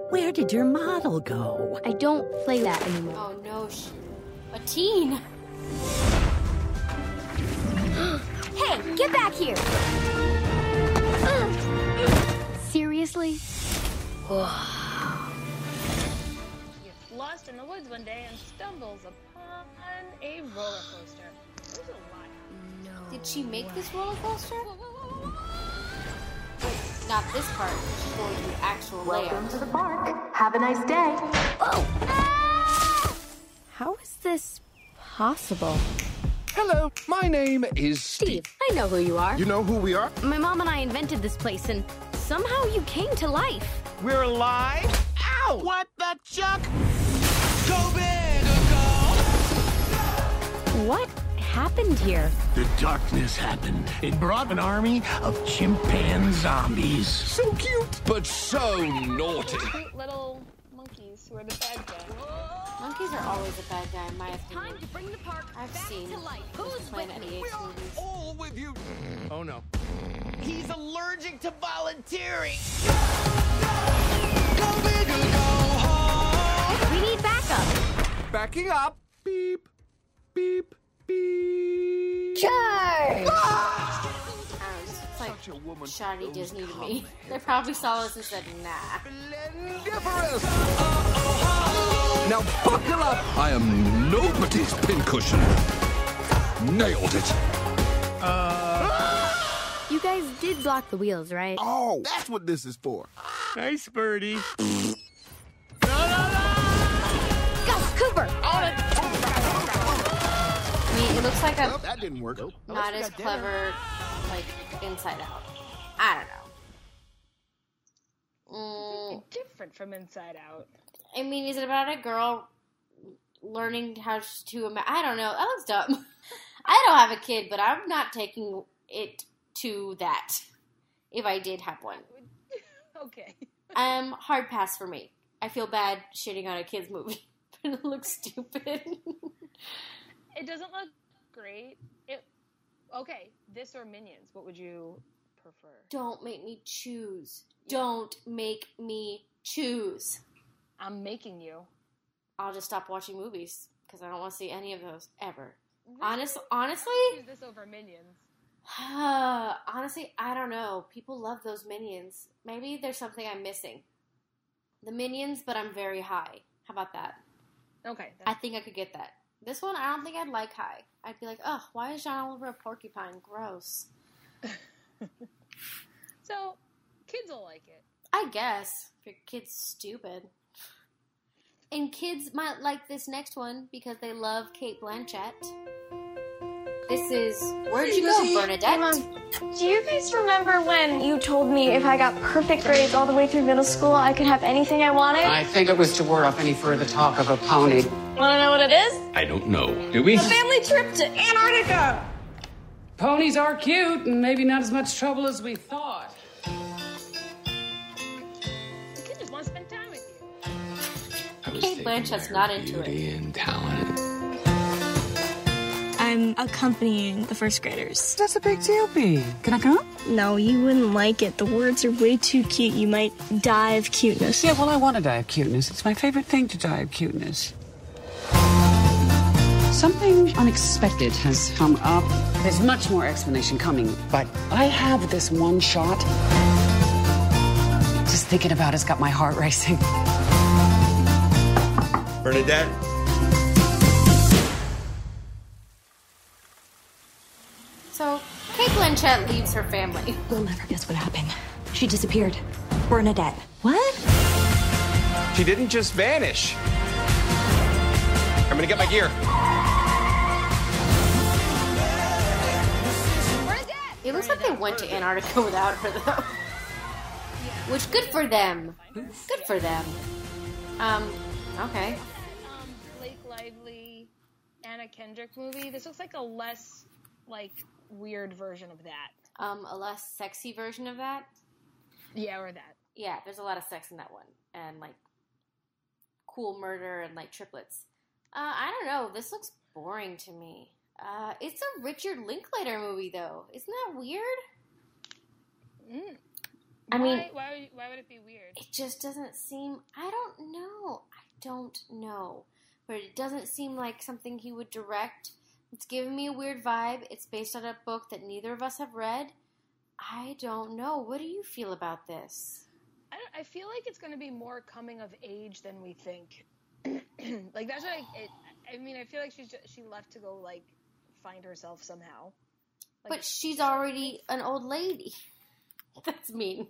Where 0.09 0.31
did 0.31 0.51
your 0.51 0.65
model 0.65 1.19
go? 1.19 1.79
I 1.85 1.91
don't 1.93 2.25
play 2.45 2.63
that 2.63 2.81
anymore. 2.81 3.13
Oh 3.15 3.35
no, 3.43 3.69
sh- 3.69 3.89
a 4.53 4.59
teen. 4.65 5.21
Hey, 8.53 8.95
get 8.95 9.11
back 9.11 9.33
here! 9.33 9.55
Seriously? 12.69 13.37
Gets 17.51 17.57
lost 17.57 17.57
in 17.57 17.57
the 17.57 17.65
woods 17.65 17.89
one 17.89 18.03
day 18.03 18.25
and 18.29 18.37
stumbles 18.37 19.01
upon 19.01 20.05
a 20.21 20.41
roller 20.55 20.77
coaster. 20.91 21.23
There's 21.63 21.87
a 21.89 21.91
lot. 21.91 23.11
Did 23.11 23.25
she 23.25 23.43
make 23.43 23.73
this 23.75 23.93
roller 23.93 24.15
coaster? 24.21 24.55
Not 27.07 27.23
this 27.33 27.49
part. 27.53 27.71
She's 28.03 28.13
going 28.13 28.35
to 28.35 28.41
the 28.43 28.63
actual 28.63 29.03
Welcome 29.05 29.37
layout. 29.37 29.51
to 29.51 29.57
the 29.57 29.65
park. 29.67 30.35
Have 30.35 30.55
a 30.55 30.59
nice 30.59 30.79
day. 30.85 31.15
Ah! 31.59 33.15
How 33.73 33.95
is 33.95 34.17
this 34.21 34.61
possible? 34.97 35.77
Hello, 36.51 36.91
my 37.07 37.27
name 37.27 37.65
is 37.75 38.03
Steve, 38.03 38.43
I 38.69 38.75
know 38.75 38.87
who 38.87 38.97
you 38.97 39.17
are. 39.17 39.37
You 39.37 39.45
know 39.45 39.63
who 39.63 39.77
we 39.77 39.93
are? 39.93 40.11
My 40.21 40.37
mom 40.37 40.59
and 40.61 40.69
I 40.69 40.77
invented 40.79 41.21
this 41.21 41.37
place, 41.37 41.69
and 41.69 41.83
somehow 42.13 42.65
you 42.65 42.81
came 42.81 43.13
to 43.15 43.27
life. 43.27 43.81
We're 44.03 44.23
alive? 44.23 44.85
Ow! 45.47 45.61
What 45.63 45.87
the 45.97 46.17
chuck? 46.25 46.61
Go 47.71 47.91
big 47.95 48.43
What 50.87 51.09
happened 51.37 51.97
here? 51.99 52.29
The 52.55 52.67
darkness 52.79 53.37
happened. 53.37 53.89
It 54.01 54.19
brought 54.19 54.51
an 54.51 54.59
army 54.59 55.01
of 55.21 55.33
chimpanzee 55.45 56.39
zombies. 56.41 57.07
So 57.07 57.51
cute, 57.53 58.01
but 58.05 58.25
so 58.25 58.83
naughty. 59.17 59.57
Cute 59.71 59.95
little 59.95 60.41
monkeys 60.75 61.27
who 61.29 61.37
are 61.37 61.43
the 61.43 61.55
bad 61.59 61.85
guy. 61.87 62.05
Monkeys 62.81 63.11
are 63.13 63.25
always 63.27 63.57
a 63.59 63.63
bad 63.69 63.87
guy, 63.93 64.07
in 64.07 64.17
my 64.17 64.29
Time 64.29 64.39
opinion. 64.51 64.77
to 64.81 64.87
bring 64.87 65.11
the 65.11 65.17
park 65.19 65.45
I've 65.55 65.73
back 65.73 65.87
seen 65.87 66.09
to 66.09 66.17
life. 66.19 66.41
Who's 66.57 66.89
Planet 66.89 67.19
with 67.19 67.29
me? 67.29 67.41
EX 67.41 67.61
movies. 67.61 67.95
All 67.97 68.35
with 68.39 68.57
you. 68.57 68.73
Oh 69.29 69.43
no. 69.43 69.63
He's 70.41 70.69
allergic 70.69 71.39
to 71.41 71.53
volunteering. 71.61 72.57
Go 74.57 74.69
big 74.83 75.07
or 75.07 75.23
go 75.37 75.47
home. 75.85 76.93
We 76.95 77.01
need 77.07 77.21
backup. 77.51 78.31
Backing 78.31 78.69
up. 78.69 78.97
Beep, 79.23 79.67
beep, 80.33 80.73
beep. 81.07 82.37
Charge! 82.37 82.51
I 82.51 83.15
don't 83.17 83.25
know, 83.25 84.83
it's 84.83 85.19
like 85.19 85.29
Such 85.29 85.47
a 85.49 85.55
woman. 85.57 85.87
shoddy 85.87 86.31
Disney 86.31 86.65
to 86.65 86.75
me. 86.79 87.05
They 87.29 87.39
probably 87.39 87.73
saw 87.73 88.03
this 88.03 88.15
and 88.15 88.25
said, 88.25 88.43
nah. 88.63 88.69
Splendiferous. 88.99 90.43
Now 92.29 92.41
buckle 92.63 93.03
up. 93.03 93.37
I 93.37 93.51
am 93.51 94.09
nobody's 94.09 94.73
pincushion. 94.85 95.39
Nailed 96.77 97.13
it. 97.13 97.33
You 99.91 99.99
guys 99.99 100.23
did 100.39 100.63
block 100.63 100.89
the 100.89 100.97
wheels, 100.97 101.33
right? 101.33 101.57
Oh, 101.59 102.01
that's 102.05 102.29
what 102.29 102.47
this 102.47 102.63
is 102.65 102.77
for. 102.77 103.09
Nice 103.57 103.89
birdie. 103.89 104.37
Looks 111.21 111.43
like 111.43 111.57
a 111.59 111.79
that 111.83 111.99
didn't 111.99 112.21
work. 112.21 112.39
not 112.67 112.93
as 112.93 113.09
clever, 113.11 113.73
like 114.29 114.45
Inside 114.81 115.21
Out. 115.21 115.43
I 115.99 116.15
don't 116.15 116.27
know. 118.51 119.23
different 119.29 119.75
from 119.75 119.93
Inside 119.93 120.35
Out. 120.49 120.67
I 121.15 121.23
mean, 121.23 121.47
is 121.47 121.57
it 121.57 121.63
about 121.63 121.91
a 121.95 122.01
girl 122.01 122.47
learning 123.41 123.97
how 123.97 124.21
to? 124.47 124.65
Ima- 124.65 124.83
I 124.87 125.01
don't 125.03 125.17
know. 125.17 125.31
That 125.31 125.43
looks 125.43 125.65
dumb. 125.65 126.05
I 126.65 126.83
don't 126.87 126.97
have 126.97 127.11
a 127.11 127.21
kid, 127.21 127.47
but 127.49 127.59
I'm 127.59 127.87
not 127.87 128.13
taking 128.13 128.63
it 128.89 129.25
to 129.55 129.95
that. 129.99 130.39
If 131.11 131.25
I 131.25 131.39
did 131.39 131.61
have 131.61 131.83
one, 131.83 131.99
okay. 133.05 133.35
um, 133.75 134.11
hard 134.17 134.49
pass 134.49 134.77
for 134.77 134.87
me. 134.87 135.11
I 135.41 135.49
feel 135.49 135.67
bad 135.67 135.99
shitting 136.15 136.47
on 136.47 136.57
a 136.57 136.63
kids 136.63 136.89
movie, 136.89 137.27
but 137.63 137.73
it 137.73 137.85
looks 137.85 138.09
stupid. 138.13 138.81
It 140.35 140.47
doesn't 140.47 140.71
look 140.71 140.89
great. 141.31 141.77
It 142.07 142.23
okay. 142.95 143.29
This 143.53 143.75
or 143.75 143.85
Minions? 143.85 144.29
What 144.33 144.45
would 144.45 144.57
you 144.57 145.01
prefer? 145.41 145.75
don't 145.89 146.23
make 146.23 146.43
me 146.43 146.61
choose. 146.65 147.43
Don't 147.67 148.15
make 148.25 148.67
me 148.79 149.25
choose. 149.43 150.19
I'm 150.79 151.03
making 151.03 151.41
you. 151.41 151.61
I'll 152.39 152.53
just 152.53 152.65
stop 152.65 152.89
watching 152.89 153.17
movies 153.17 153.67
because 153.85 154.01
I 154.01 154.09
don't 154.09 154.19
want 154.19 154.31
to 154.31 154.37
see 154.37 154.49
any 154.49 154.73
of 154.73 154.81
those 154.81 155.09
ever. 155.21 155.53
Honest, 156.01 156.37
honestly, 156.51 156.93
Choose 157.17 157.25
this 157.27 157.43
over 157.43 157.65
Minions. 157.65 158.17
honestly, 158.79 160.13
I 160.17 160.33
don't 160.33 160.49
know. 160.49 160.85
People 160.93 161.19
love 161.19 161.39
those 161.43 161.65
minions. 161.67 162.27
Maybe 162.45 162.79
there's 162.81 162.97
something 162.97 163.25
I'm 163.27 163.43
missing. 163.43 163.81
The 164.83 164.91
minions, 164.91 165.43
but 165.45 165.57
I'm 165.57 165.73
very 165.73 166.01
high. 166.01 166.41
How 166.63 166.73
about 166.73 166.93
that? 166.93 167.15
Okay. 167.85 168.09
I 168.25 168.33
think 168.35 168.55
I 168.55 168.61
could 168.61 168.75
get 168.75 168.93
that. 168.93 169.11
This 169.43 169.61
one, 169.61 169.75
I 169.75 169.91
don't 169.91 170.03
think 170.03 170.17
I'd 170.17 170.29
like 170.29 170.53
high. 170.53 170.81
I'd 171.03 171.19
be 171.19 171.25
like, 171.25 171.39
oh, 171.45 171.63
why 171.73 171.93
is 171.93 172.03
John 172.03 172.29
Oliver 172.29 172.49
a 172.49 172.53
porcupine? 172.53 173.21
Gross. 173.23 173.87
So 176.31 176.55
kids 177.07 177.29
will 177.29 177.43
like 177.43 177.63
it. 177.67 177.83
I 178.13 178.27
guess 178.31 178.91
if 179.01 179.07
your 179.07 179.15
kid's 179.25 179.51
stupid. 179.51 180.29
And 181.73 181.91
kids 181.91 182.33
might 182.33 182.61
like 182.61 182.87
this 182.87 183.07
next 183.09 183.35
one 183.35 183.67
because 183.71 183.97
they 184.01 184.13
love 184.13 184.53
Cate 184.53 184.79
Blanchett. 184.79 185.33
This 186.87 187.11
is 187.11 187.41
where'd 187.71 187.93
you 187.93 188.03
go, 188.03 188.41
Bernadette? 188.41 188.95
Do 189.57 189.65
you 189.65 189.83
guys 189.83 190.13
remember 190.13 190.61
when 190.61 191.01
you 191.01 191.19
told 191.19 191.49
me 191.49 191.69
if 191.69 191.83
I 191.83 191.97
got 191.97 192.15
perfect 192.21 192.63
grades 192.63 192.93
all 192.93 193.05
the 193.05 193.13
way 193.13 193.27
through 193.27 193.43
middle 193.43 193.63
school, 193.63 193.93
I 193.93 194.13
could 194.13 194.27
have 194.27 194.43
anything 194.43 194.83
I 194.83 194.91
wanted? 194.91 195.25
I 195.25 195.43
think 195.43 195.67
it 195.67 195.77
was 195.77 195.95
to 195.97 196.03
ward 196.05 196.23
off 196.23 196.39
any 196.39 196.53
further 196.53 196.85
talk 196.85 197.19
of 197.19 197.29
a 197.29 197.37
pony. 197.37 197.83
Want 198.17 198.33
to 198.33 198.37
know 198.39 198.51
what 198.51 198.59
it 198.61 198.71
is? 198.71 198.93
I 199.15 199.25
don't 199.25 199.47
know. 199.47 199.73
Do 199.91 200.03
we? 200.03 200.15
A 200.15 200.19
family 200.19 200.61
trip 200.63 200.93
to 200.95 201.05
Antarctica. 201.07 202.05
Ponies 202.97 203.35
are 203.35 203.55
cute 203.55 204.05
and 204.05 204.21
maybe 204.21 204.43
not 204.45 204.61
as 204.61 204.71
much 204.71 204.99
trouble 204.99 205.25
as 205.25 205.41
we 205.41 205.55
thought. 205.55 206.13
The 206.43 206.51
kid 209.03 209.17
just 209.19 209.31
wants 209.31 209.47
to 209.49 209.55
spend 209.55 209.69
time 209.69 209.89
with 209.89 210.21
you. 211.55 211.61
Cate 211.61 211.83
Blanchett's 211.83 212.29
not 212.29 212.51
into 212.51 212.81
it. 212.81 212.87
and 213.15 213.33
talent. 213.33 213.99
I'm 215.99 216.35
accompanying 216.37 217.25
the 217.25 217.35
first 217.35 217.61
graders. 217.61 218.15
That's 218.15 218.35
a 218.35 218.39
big 218.41 218.61
deal, 218.61 218.87
B. 218.87 219.23
Can 219.43 219.53
I 219.53 219.59
come? 219.59 219.79
No, 220.09 220.35
you 220.35 220.61
wouldn't 220.63 220.93
like 220.93 221.21
it. 221.21 221.37
The 221.37 221.45
words 221.45 221.85
are 221.85 221.91
way 221.91 222.17
too 222.17 222.43
cute. 222.43 222.73
You 222.73 222.87
might 222.87 223.13
die 223.41 223.71
of 223.73 223.91
cuteness. 223.91 224.43
Yeah, 224.43 224.53
well, 224.53 224.69
I 224.69 224.75
want 224.75 224.97
to 224.97 225.01
die 225.03 225.17
of 225.17 225.27
cuteness. 225.27 225.71
It's 225.71 225.85
my 225.85 225.93
favorite 225.93 226.25
thing 226.25 226.47
to 226.49 226.57
die 226.57 226.79
of 226.79 226.91
cuteness. 226.91 227.53
Something 229.71 230.37
unexpected 230.37 231.13
has 231.13 231.49
come 231.55 231.77
up. 231.77 232.03
There's 232.43 232.59
much 232.59 232.89
more 232.89 233.05
explanation 233.05 233.57
coming, 233.57 233.95
but 234.11 234.27
I 234.51 234.65
have 234.65 235.09
this 235.09 235.31
one 235.31 235.59
shot. 235.59 235.97
Just 238.05 238.27
thinking 238.27 238.51
about 238.51 238.73
it's 238.73 238.83
got 238.83 238.99
my 238.99 239.09
heart 239.09 239.37
racing. 239.37 239.77
Bernadette? 242.21 242.67
So 247.91 248.19
Cate 248.53 248.69
Blanchett 248.71 249.29
leaves 249.29 249.53
her 249.53 249.63
family. 249.63 250.15
We'll 250.29 250.43
never 250.43 250.67
guess 250.67 250.87
what 250.87 250.97
happened. 250.97 251.33
She 251.73 251.87
disappeared. 251.87 252.37
Bernadette. 252.89 253.35
What? 253.61 253.95
She 255.35 255.43
didn't 255.43 255.69
just 255.69 255.93
vanish. 255.93 256.55
I'm 258.51 258.57
gonna 258.57 258.67
get 258.67 258.77
my 258.77 258.85
gear. 258.87 259.09
It 264.11 264.15
looks 264.15 264.27
like 264.27 264.45
they 264.45 264.51
went 264.51 264.77
to 264.79 264.93
Antarctica 264.93 265.41
without 265.45 265.73
her 265.75 265.89
though. 265.91 267.71
Which 267.71 267.89
good 267.91 268.03
for 268.11 268.27
them. 268.27 268.75
Good 268.93 269.39
for 269.47 269.57
them. 269.57 269.85
Um, 270.79 271.09
okay. 271.61 271.93
Um, 272.51 272.67
Blake 272.99 273.17
Lively, 273.25 274.09
Anna 274.65 274.89
Kendrick 274.89 275.37
movie. 275.37 275.69
This 275.69 275.85
looks 275.85 275.97
like 275.97 276.13
a 276.13 276.21
less 276.21 276.83
like 277.25 277.53
weird 277.89 278.33
version 278.33 278.69
of 278.69 278.83
that. 278.83 279.11
Um, 279.41 279.65
a 279.71 279.77
less 279.77 280.03
sexy 280.17 280.51
version 280.51 280.87
of 280.87 280.97
that. 280.97 281.23
Yeah, 282.13 282.41
or 282.41 282.51
that. 282.51 282.75
Yeah, 282.97 283.19
there's 283.23 283.39
a 283.39 283.43
lot 283.43 283.57
of 283.57 283.63
sex 283.63 283.91
in 283.91 283.97
that 283.97 284.11
one, 284.11 284.27
and 284.53 284.81
like 284.81 284.95
cool 286.27 286.59
murder 286.59 286.99
and 286.99 287.15
like 287.15 287.31
triplets. 287.31 287.85
Uh, 288.35 288.39
I 288.41 288.73
don't 288.77 288.87
know. 288.87 289.09
This 289.13 289.31
looks 289.31 289.51
boring 289.73 290.17
to 290.17 290.31
me. 290.33 290.71
Uh, 291.01 291.33
it's 291.41 291.61
a 291.61 291.83
Richard 291.83 292.19
Linklater 292.19 292.77
movie, 292.77 293.09
though. 293.13 293.45
Isn't 293.53 293.67
that 293.67 293.99
weird? 293.99 294.21
Mm. 295.91 296.17
I 296.91 296.97
why, 296.97 297.03
mean- 297.03 297.29
why 297.31 297.49
would, 297.51 297.69
why 297.73 297.89
would 297.89 297.99
it 297.99 298.09
be 298.09 298.19
weird? 298.19 298.51
It 298.55 298.67
just 298.71 299.01
doesn't 299.01 299.35
seem. 299.35 299.79
I 299.95 300.11
don't 300.11 300.51
know. 300.51 301.01
I 301.11 301.23
don't 301.41 301.79
know. 301.89 302.45
But 302.87 302.97
it 302.97 303.15
doesn't 303.15 303.47
seem 303.47 303.75
like 303.75 304.03
something 304.03 304.37
he 304.37 304.51
would 304.51 304.69
direct. 304.69 305.31
It's 305.71 305.85
giving 305.85 306.15
me 306.15 306.27
a 306.27 306.33
weird 306.33 306.63
vibe. 306.63 307.03
It's 307.09 307.25
based 307.25 307.55
on 307.55 307.63
a 307.63 307.77
book 307.85 308.09
that 308.11 308.23
neither 308.23 308.51
of 308.51 308.61
us 308.61 308.77
have 308.77 308.93
read. 308.93 309.27
I 309.99 310.35
don't 310.39 310.75
know. 310.75 310.97
What 310.97 311.19
do 311.19 311.23
you 311.23 311.43
feel 311.43 311.73
about 311.73 312.07
this? 312.07 312.65
I, 313.11 313.15
don't, 313.15 313.41
I 313.41 313.43
feel 313.43 313.67
like 313.67 313.83
it's 313.85 313.97
going 313.99 314.11
to 314.11 314.19
be 314.19 314.29
more 314.29 314.61
coming 314.61 314.99
of 314.99 315.11
age 315.23 315.61
than 315.61 315.81
we 315.81 315.93
think. 315.93 316.45
like 317.53 317.67
that's 317.67 317.83
what 317.83 317.93
I. 317.93 318.21
It, 318.21 318.29
I 318.73 318.77
mean, 318.77 318.97
I 318.97 319.05
feel 319.05 319.21
like 319.21 319.31
she's 319.31 319.49
just, 319.49 319.73
she 319.73 319.83
left 319.83 320.11
to 320.13 320.19
go 320.19 320.35
like 320.35 320.63
find 321.23 321.43
herself 321.45 321.83
somehow. 321.83 322.31
Like, 323.03 323.09
But 323.19 323.25
she's 323.25 323.59
already 323.59 324.21
an 324.29 324.41
old 324.41 324.63
lady. 324.63 325.13
That's 326.05 326.31
mean. 326.31 326.67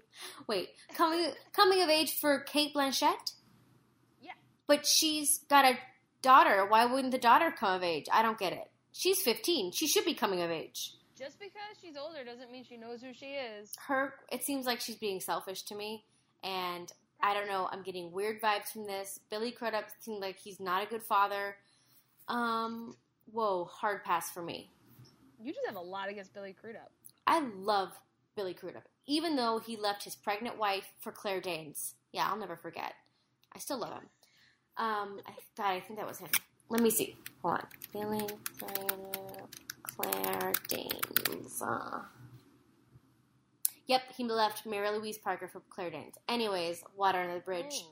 Wait, 0.47 0.69
coming 0.95 1.31
coming 1.53 1.81
of 1.83 1.89
age 1.89 2.17
for 2.19 2.39
Cate 2.39 2.73
Blanchett? 2.73 3.33
Yeah. 4.21 4.31
But 4.67 4.85
she's 4.85 5.39
got 5.49 5.65
a 5.65 5.77
daughter. 6.21 6.65
Why 6.67 6.85
wouldn't 6.85 7.11
the 7.11 7.17
daughter 7.19 7.51
come 7.51 7.75
of 7.75 7.83
age? 7.83 8.05
I 8.11 8.21
don't 8.21 8.39
get 8.39 8.53
it. 8.53 8.69
She's 8.93 9.21
15. 9.21 9.71
She 9.73 9.87
should 9.87 10.05
be 10.05 10.13
coming 10.13 10.41
of 10.41 10.49
age. 10.51 10.93
just 11.17 11.39
because 11.39 11.77
she's 11.81 11.95
older 11.95 12.23
doesn't 12.25 12.51
mean 12.51 12.63
she 12.63 12.77
knows 12.77 13.01
who 13.01 13.13
she 13.13 13.27
is. 13.33 13.73
Her 13.87 14.13
it 14.31 14.43
seems 14.43 14.65
like 14.65 14.79
she's 14.81 14.95
being 14.97 15.19
selfish 15.19 15.61
to 15.63 15.75
me 15.75 16.03
and 16.43 16.91
I 17.23 17.35
don't 17.35 17.47
know, 17.47 17.69
I'm 17.71 17.83
getting 17.83 18.11
weird 18.11 18.41
vibes 18.41 18.69
from 18.73 18.87
this. 18.87 19.19
Billy 19.29 19.51
Crudup 19.51 19.85
seemed 19.99 20.21
like 20.21 20.37
he's 20.39 20.59
not 20.59 20.83
a 20.83 20.87
good 20.87 21.03
father. 21.03 21.55
Um 22.27 22.95
whoa, 23.31 23.65
hard 23.65 24.03
pass 24.03 24.31
for 24.31 24.41
me. 24.41 24.71
You 25.41 25.53
just 25.53 25.65
have 25.65 25.75
a 25.75 25.81
lot 25.81 26.09
against 26.09 26.33
Billy 26.33 26.53
Crudup. 26.53 26.91
I 27.27 27.39
love 27.39 27.89
Billy 28.35 28.53
Crudup, 28.53 28.83
even 29.07 29.35
though 29.35 29.59
he 29.59 29.75
left 29.75 30.03
his 30.03 30.15
pregnant 30.15 30.57
wife 30.57 30.85
for 30.99 31.11
Claire 31.11 31.41
Danes. 31.41 31.95
Yeah, 32.11 32.27
I'll 32.29 32.37
never 32.37 32.55
forget. 32.55 32.93
I 33.53 33.59
still 33.59 33.79
love 33.79 33.93
him. 33.93 34.07
Um, 34.77 35.19
I, 35.25 35.33
God, 35.57 35.71
I 35.71 35.79
think 35.79 35.99
that 35.99 36.07
was 36.07 36.19
him. 36.19 36.29
Let 36.69 36.81
me 36.81 36.89
see. 36.89 37.15
Hold 37.41 37.55
on. 37.55 37.67
Billy 37.91 38.27
Crudup, 38.59 39.55
Claire 39.83 40.53
Danes. 40.67 41.61
Uh, 41.61 41.99
yep, 43.87 44.03
he 44.15 44.23
left 44.23 44.65
Mary 44.65 44.89
Louise 44.89 45.17
Parker 45.17 45.47
for 45.47 45.61
Claire 45.69 45.91
Danes. 45.91 46.15
Anyways, 46.29 46.83
Water 46.95 47.19
Under 47.19 47.35
the 47.35 47.39
Bridge. 47.41 47.83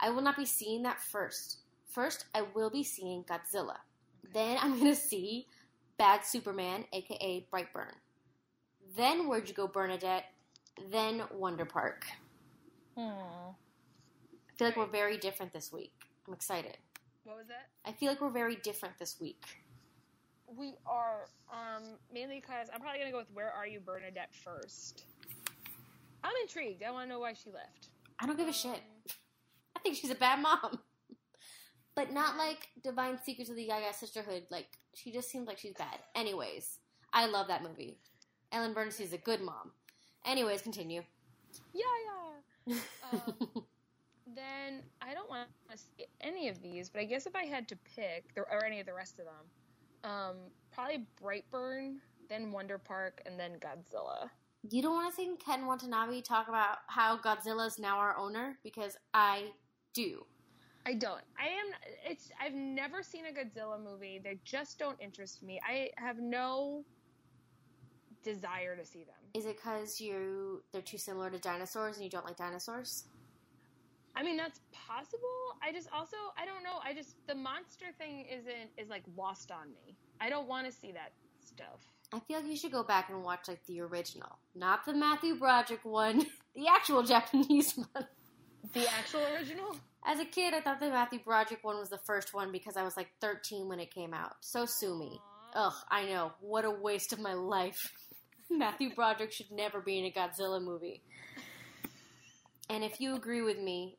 I 0.00 0.10
will 0.10 0.22
not 0.22 0.36
be 0.36 0.46
seeing 0.46 0.82
that 0.82 1.00
first. 1.00 1.58
First, 1.88 2.24
I 2.34 2.42
will 2.54 2.70
be 2.70 2.82
seeing 2.82 3.22
Godzilla. 3.24 3.76
Then 4.32 4.58
I'm 4.60 4.78
going 4.78 4.90
to 4.94 4.96
see 4.96 5.46
Bad 5.98 6.24
Superman, 6.24 6.84
aka 6.92 7.46
Brightburn. 7.52 7.94
Then 8.96 9.28
Where'd 9.28 9.48
You 9.48 9.54
Go, 9.54 9.66
Bernadette? 9.66 10.24
Then 10.90 11.22
Wonder 11.32 11.64
Park. 11.64 12.06
Hmm. 12.96 13.02
I 13.02 14.56
feel 14.56 14.68
like 14.68 14.76
we're 14.76 14.86
very 14.86 15.16
different 15.16 15.52
this 15.52 15.72
week. 15.72 15.92
I'm 16.26 16.34
excited. 16.34 16.76
What 17.24 17.36
was 17.36 17.46
that? 17.48 17.68
I 17.84 17.92
feel 17.92 18.08
like 18.08 18.20
we're 18.20 18.30
very 18.30 18.56
different 18.56 18.98
this 18.98 19.20
week. 19.20 19.44
We 20.46 20.74
are 20.86 21.28
um, 21.50 21.82
mainly 22.12 22.40
because 22.40 22.68
I'm 22.72 22.80
probably 22.80 22.98
gonna 22.98 23.12
go 23.12 23.18
with 23.18 23.30
Where 23.32 23.50
Are 23.50 23.66
You, 23.66 23.80
Bernadette 23.80 24.34
first. 24.34 25.04
I'm 26.24 26.32
intrigued. 26.42 26.82
I 26.82 26.90
want 26.90 27.08
to 27.08 27.14
know 27.14 27.20
why 27.20 27.32
she 27.32 27.50
left. 27.50 27.88
I 28.18 28.26
don't 28.26 28.36
give 28.36 28.48
a 28.48 28.52
shit. 28.52 28.80
I 29.76 29.80
think 29.80 29.96
she's 29.96 30.10
a 30.10 30.16
bad 30.16 30.40
mom. 30.40 30.80
But 31.94 32.12
not 32.12 32.36
like 32.38 32.68
Divine 32.82 33.18
Secrets 33.22 33.50
of 33.50 33.56
the 33.56 33.64
Yaya 33.64 33.92
Sisterhood. 33.92 34.44
Like, 34.50 34.68
she 34.94 35.12
just 35.12 35.30
seems 35.30 35.46
like 35.46 35.58
she's 35.58 35.74
bad. 35.74 35.98
Anyways, 36.14 36.78
I 37.12 37.26
love 37.26 37.48
that 37.48 37.62
movie. 37.62 37.98
Ellen 38.50 38.74
Burstyn's 38.74 39.12
a 39.12 39.18
good 39.18 39.40
mom. 39.40 39.72
Anyways, 40.24 40.62
continue. 40.62 41.02
Yeah, 41.74 41.82
yeah. 42.66 42.76
Um, 43.12 43.64
these. 46.62 46.88
but 46.88 47.00
I 47.00 47.04
guess 47.04 47.26
if 47.26 47.36
I 47.36 47.44
had 47.44 47.68
to 47.68 47.76
pick, 47.96 48.24
or 48.36 48.64
any 48.64 48.80
of 48.80 48.86
the 48.86 48.94
rest 48.94 49.18
of 49.18 49.26
them, 49.26 50.10
um, 50.10 50.36
probably 50.72 51.06
Brightburn, 51.22 51.96
then 52.28 52.52
Wonder 52.52 52.78
Park, 52.78 53.22
and 53.26 53.38
then 53.38 53.52
Godzilla. 53.60 54.30
You 54.70 54.82
don't 54.82 54.94
want 54.94 55.10
to 55.10 55.16
see 55.16 55.34
Ken 55.44 55.66
Watanabe 55.66 56.22
talk 56.22 56.48
about 56.48 56.78
how 56.86 57.18
Godzilla 57.18 57.66
is 57.66 57.78
now 57.78 57.98
our 57.98 58.16
owner 58.16 58.58
because 58.62 58.96
I 59.12 59.50
do. 59.92 60.24
I 60.84 60.94
don't. 60.94 61.22
I 61.38 61.46
am. 61.46 61.74
It's. 62.04 62.30
I've 62.40 62.54
never 62.54 63.02
seen 63.02 63.24
a 63.26 63.32
Godzilla 63.32 63.82
movie. 63.82 64.20
They 64.22 64.38
just 64.44 64.78
don't 64.78 65.00
interest 65.00 65.42
me. 65.42 65.60
I 65.66 65.90
have 65.96 66.18
no 66.18 66.84
desire 68.22 68.76
to 68.76 68.84
see 68.84 69.04
them. 69.04 69.14
Is 69.34 69.46
it 69.46 69.56
because 69.56 70.00
you 70.00 70.62
they're 70.72 70.82
too 70.82 70.98
similar 70.98 71.30
to 71.30 71.38
dinosaurs 71.38 71.96
and 71.96 72.04
you 72.04 72.10
don't 72.10 72.24
like 72.26 72.36
dinosaurs? 72.36 73.04
I 74.14 74.22
mean, 74.22 74.36
that's 74.36 74.60
possible. 74.72 75.18
I 75.62 75.72
just 75.72 75.88
also 75.92 76.16
I 76.36 76.44
don't 76.44 76.62
know. 76.62 76.78
I 76.84 76.94
just 76.94 77.16
the 77.26 77.34
monster 77.34 77.86
thing 77.98 78.26
isn't 78.30 78.70
is 78.76 78.88
like 78.88 79.04
lost 79.16 79.50
on 79.50 79.68
me. 79.72 79.96
I 80.20 80.30
don't 80.30 80.48
want 80.48 80.66
to 80.66 80.72
see 80.72 80.92
that 80.92 81.12
stuff. 81.40 81.80
I 82.12 82.20
feel 82.20 82.40
like 82.40 82.50
you 82.50 82.56
should 82.56 82.72
go 82.72 82.82
back 82.82 83.08
and 83.08 83.22
watch 83.22 83.48
like 83.48 83.64
the 83.66 83.80
original, 83.80 84.38
not 84.54 84.84
the 84.84 84.92
Matthew 84.92 85.34
Broderick 85.34 85.84
one, 85.84 86.26
the 86.54 86.68
actual 86.68 87.02
Japanese 87.02 87.74
one. 87.76 88.06
The 88.74 88.86
actual 88.90 89.22
original? 89.34 89.76
As 90.04 90.18
a 90.18 90.24
kid, 90.24 90.52
I 90.52 90.60
thought 90.60 90.80
the 90.80 90.88
Matthew 90.88 91.20
Broderick 91.24 91.62
one 91.62 91.78
was 91.78 91.88
the 91.88 91.98
first 91.98 92.34
one 92.34 92.50
because 92.50 92.76
I 92.76 92.82
was 92.82 92.96
like 92.96 93.08
13 93.20 93.68
when 93.68 93.78
it 93.78 93.94
came 93.94 94.12
out. 94.12 94.34
So 94.40 94.66
sue 94.66 94.98
me. 94.98 95.20
Ugh, 95.54 95.74
I 95.90 96.06
know. 96.06 96.32
What 96.40 96.64
a 96.64 96.70
waste 96.70 97.12
of 97.12 97.20
my 97.20 97.34
life. 97.34 97.92
Matthew 98.50 98.94
Broderick 98.94 99.32
should 99.32 99.50
never 99.52 99.80
be 99.80 99.98
in 99.98 100.04
a 100.06 100.10
Godzilla 100.10 100.62
movie. 100.62 101.02
And 102.68 102.82
if 102.82 103.00
you 103.00 103.14
agree 103.14 103.42
with 103.42 103.58
me, 103.58 103.98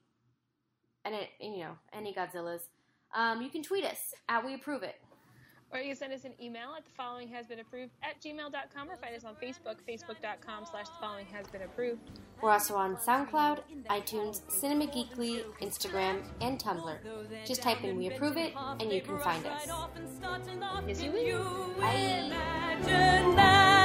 and 1.06 1.16
it, 1.16 1.30
you 1.40 1.60
know, 1.60 1.78
any 1.94 2.14
Godzillas, 2.14 2.62
um, 3.16 3.42
you 3.42 3.50
can 3.50 3.64
tweet 3.64 3.86
us 3.86 4.14
at 4.28 4.46
We 4.46 4.56
Approve 4.56 4.84
It. 4.84 4.96
Or 5.72 5.80
you 5.80 5.90
can 5.90 5.96
send 5.96 6.14
us 6.14 6.24
an 6.24 6.34
email 6.42 6.76
at 6.78 6.86
the 6.86 6.92
following 6.96 7.28
has 7.30 7.48
been 7.48 7.60
approved 7.60 7.92
at 8.04 8.22
gmail.com 8.22 8.90
or 8.90 8.96
find 8.98 9.16
us 9.16 9.24
on 9.24 9.36
Facebook, 9.36 9.78
facebook.com 9.90 10.66
slash 10.70 10.88
the 10.88 10.96
following 11.00 11.26
has 11.34 11.48
been 11.48 11.64
approved. 11.64 12.12
We're 12.44 12.52
also 12.52 12.76
on 12.76 12.98
SoundCloud, 12.98 13.60
iTunes, 13.90 14.42
Cinema 14.52 14.88
Geekly, 14.88 15.46
Instagram, 15.62 16.24
and 16.42 16.60
Tumblr. 16.60 16.98
Just 17.46 17.62
type 17.62 17.82
in 17.86 17.98
We 17.98 18.08
Approve 18.08 18.36
It 18.36 18.54
and 18.82 18.92
you 18.92 19.00
can 19.02 19.18
find 19.20 19.46
us. 19.46 19.66
Yes, 20.86 21.02
you. 21.02 21.40
Bye. 23.38 23.83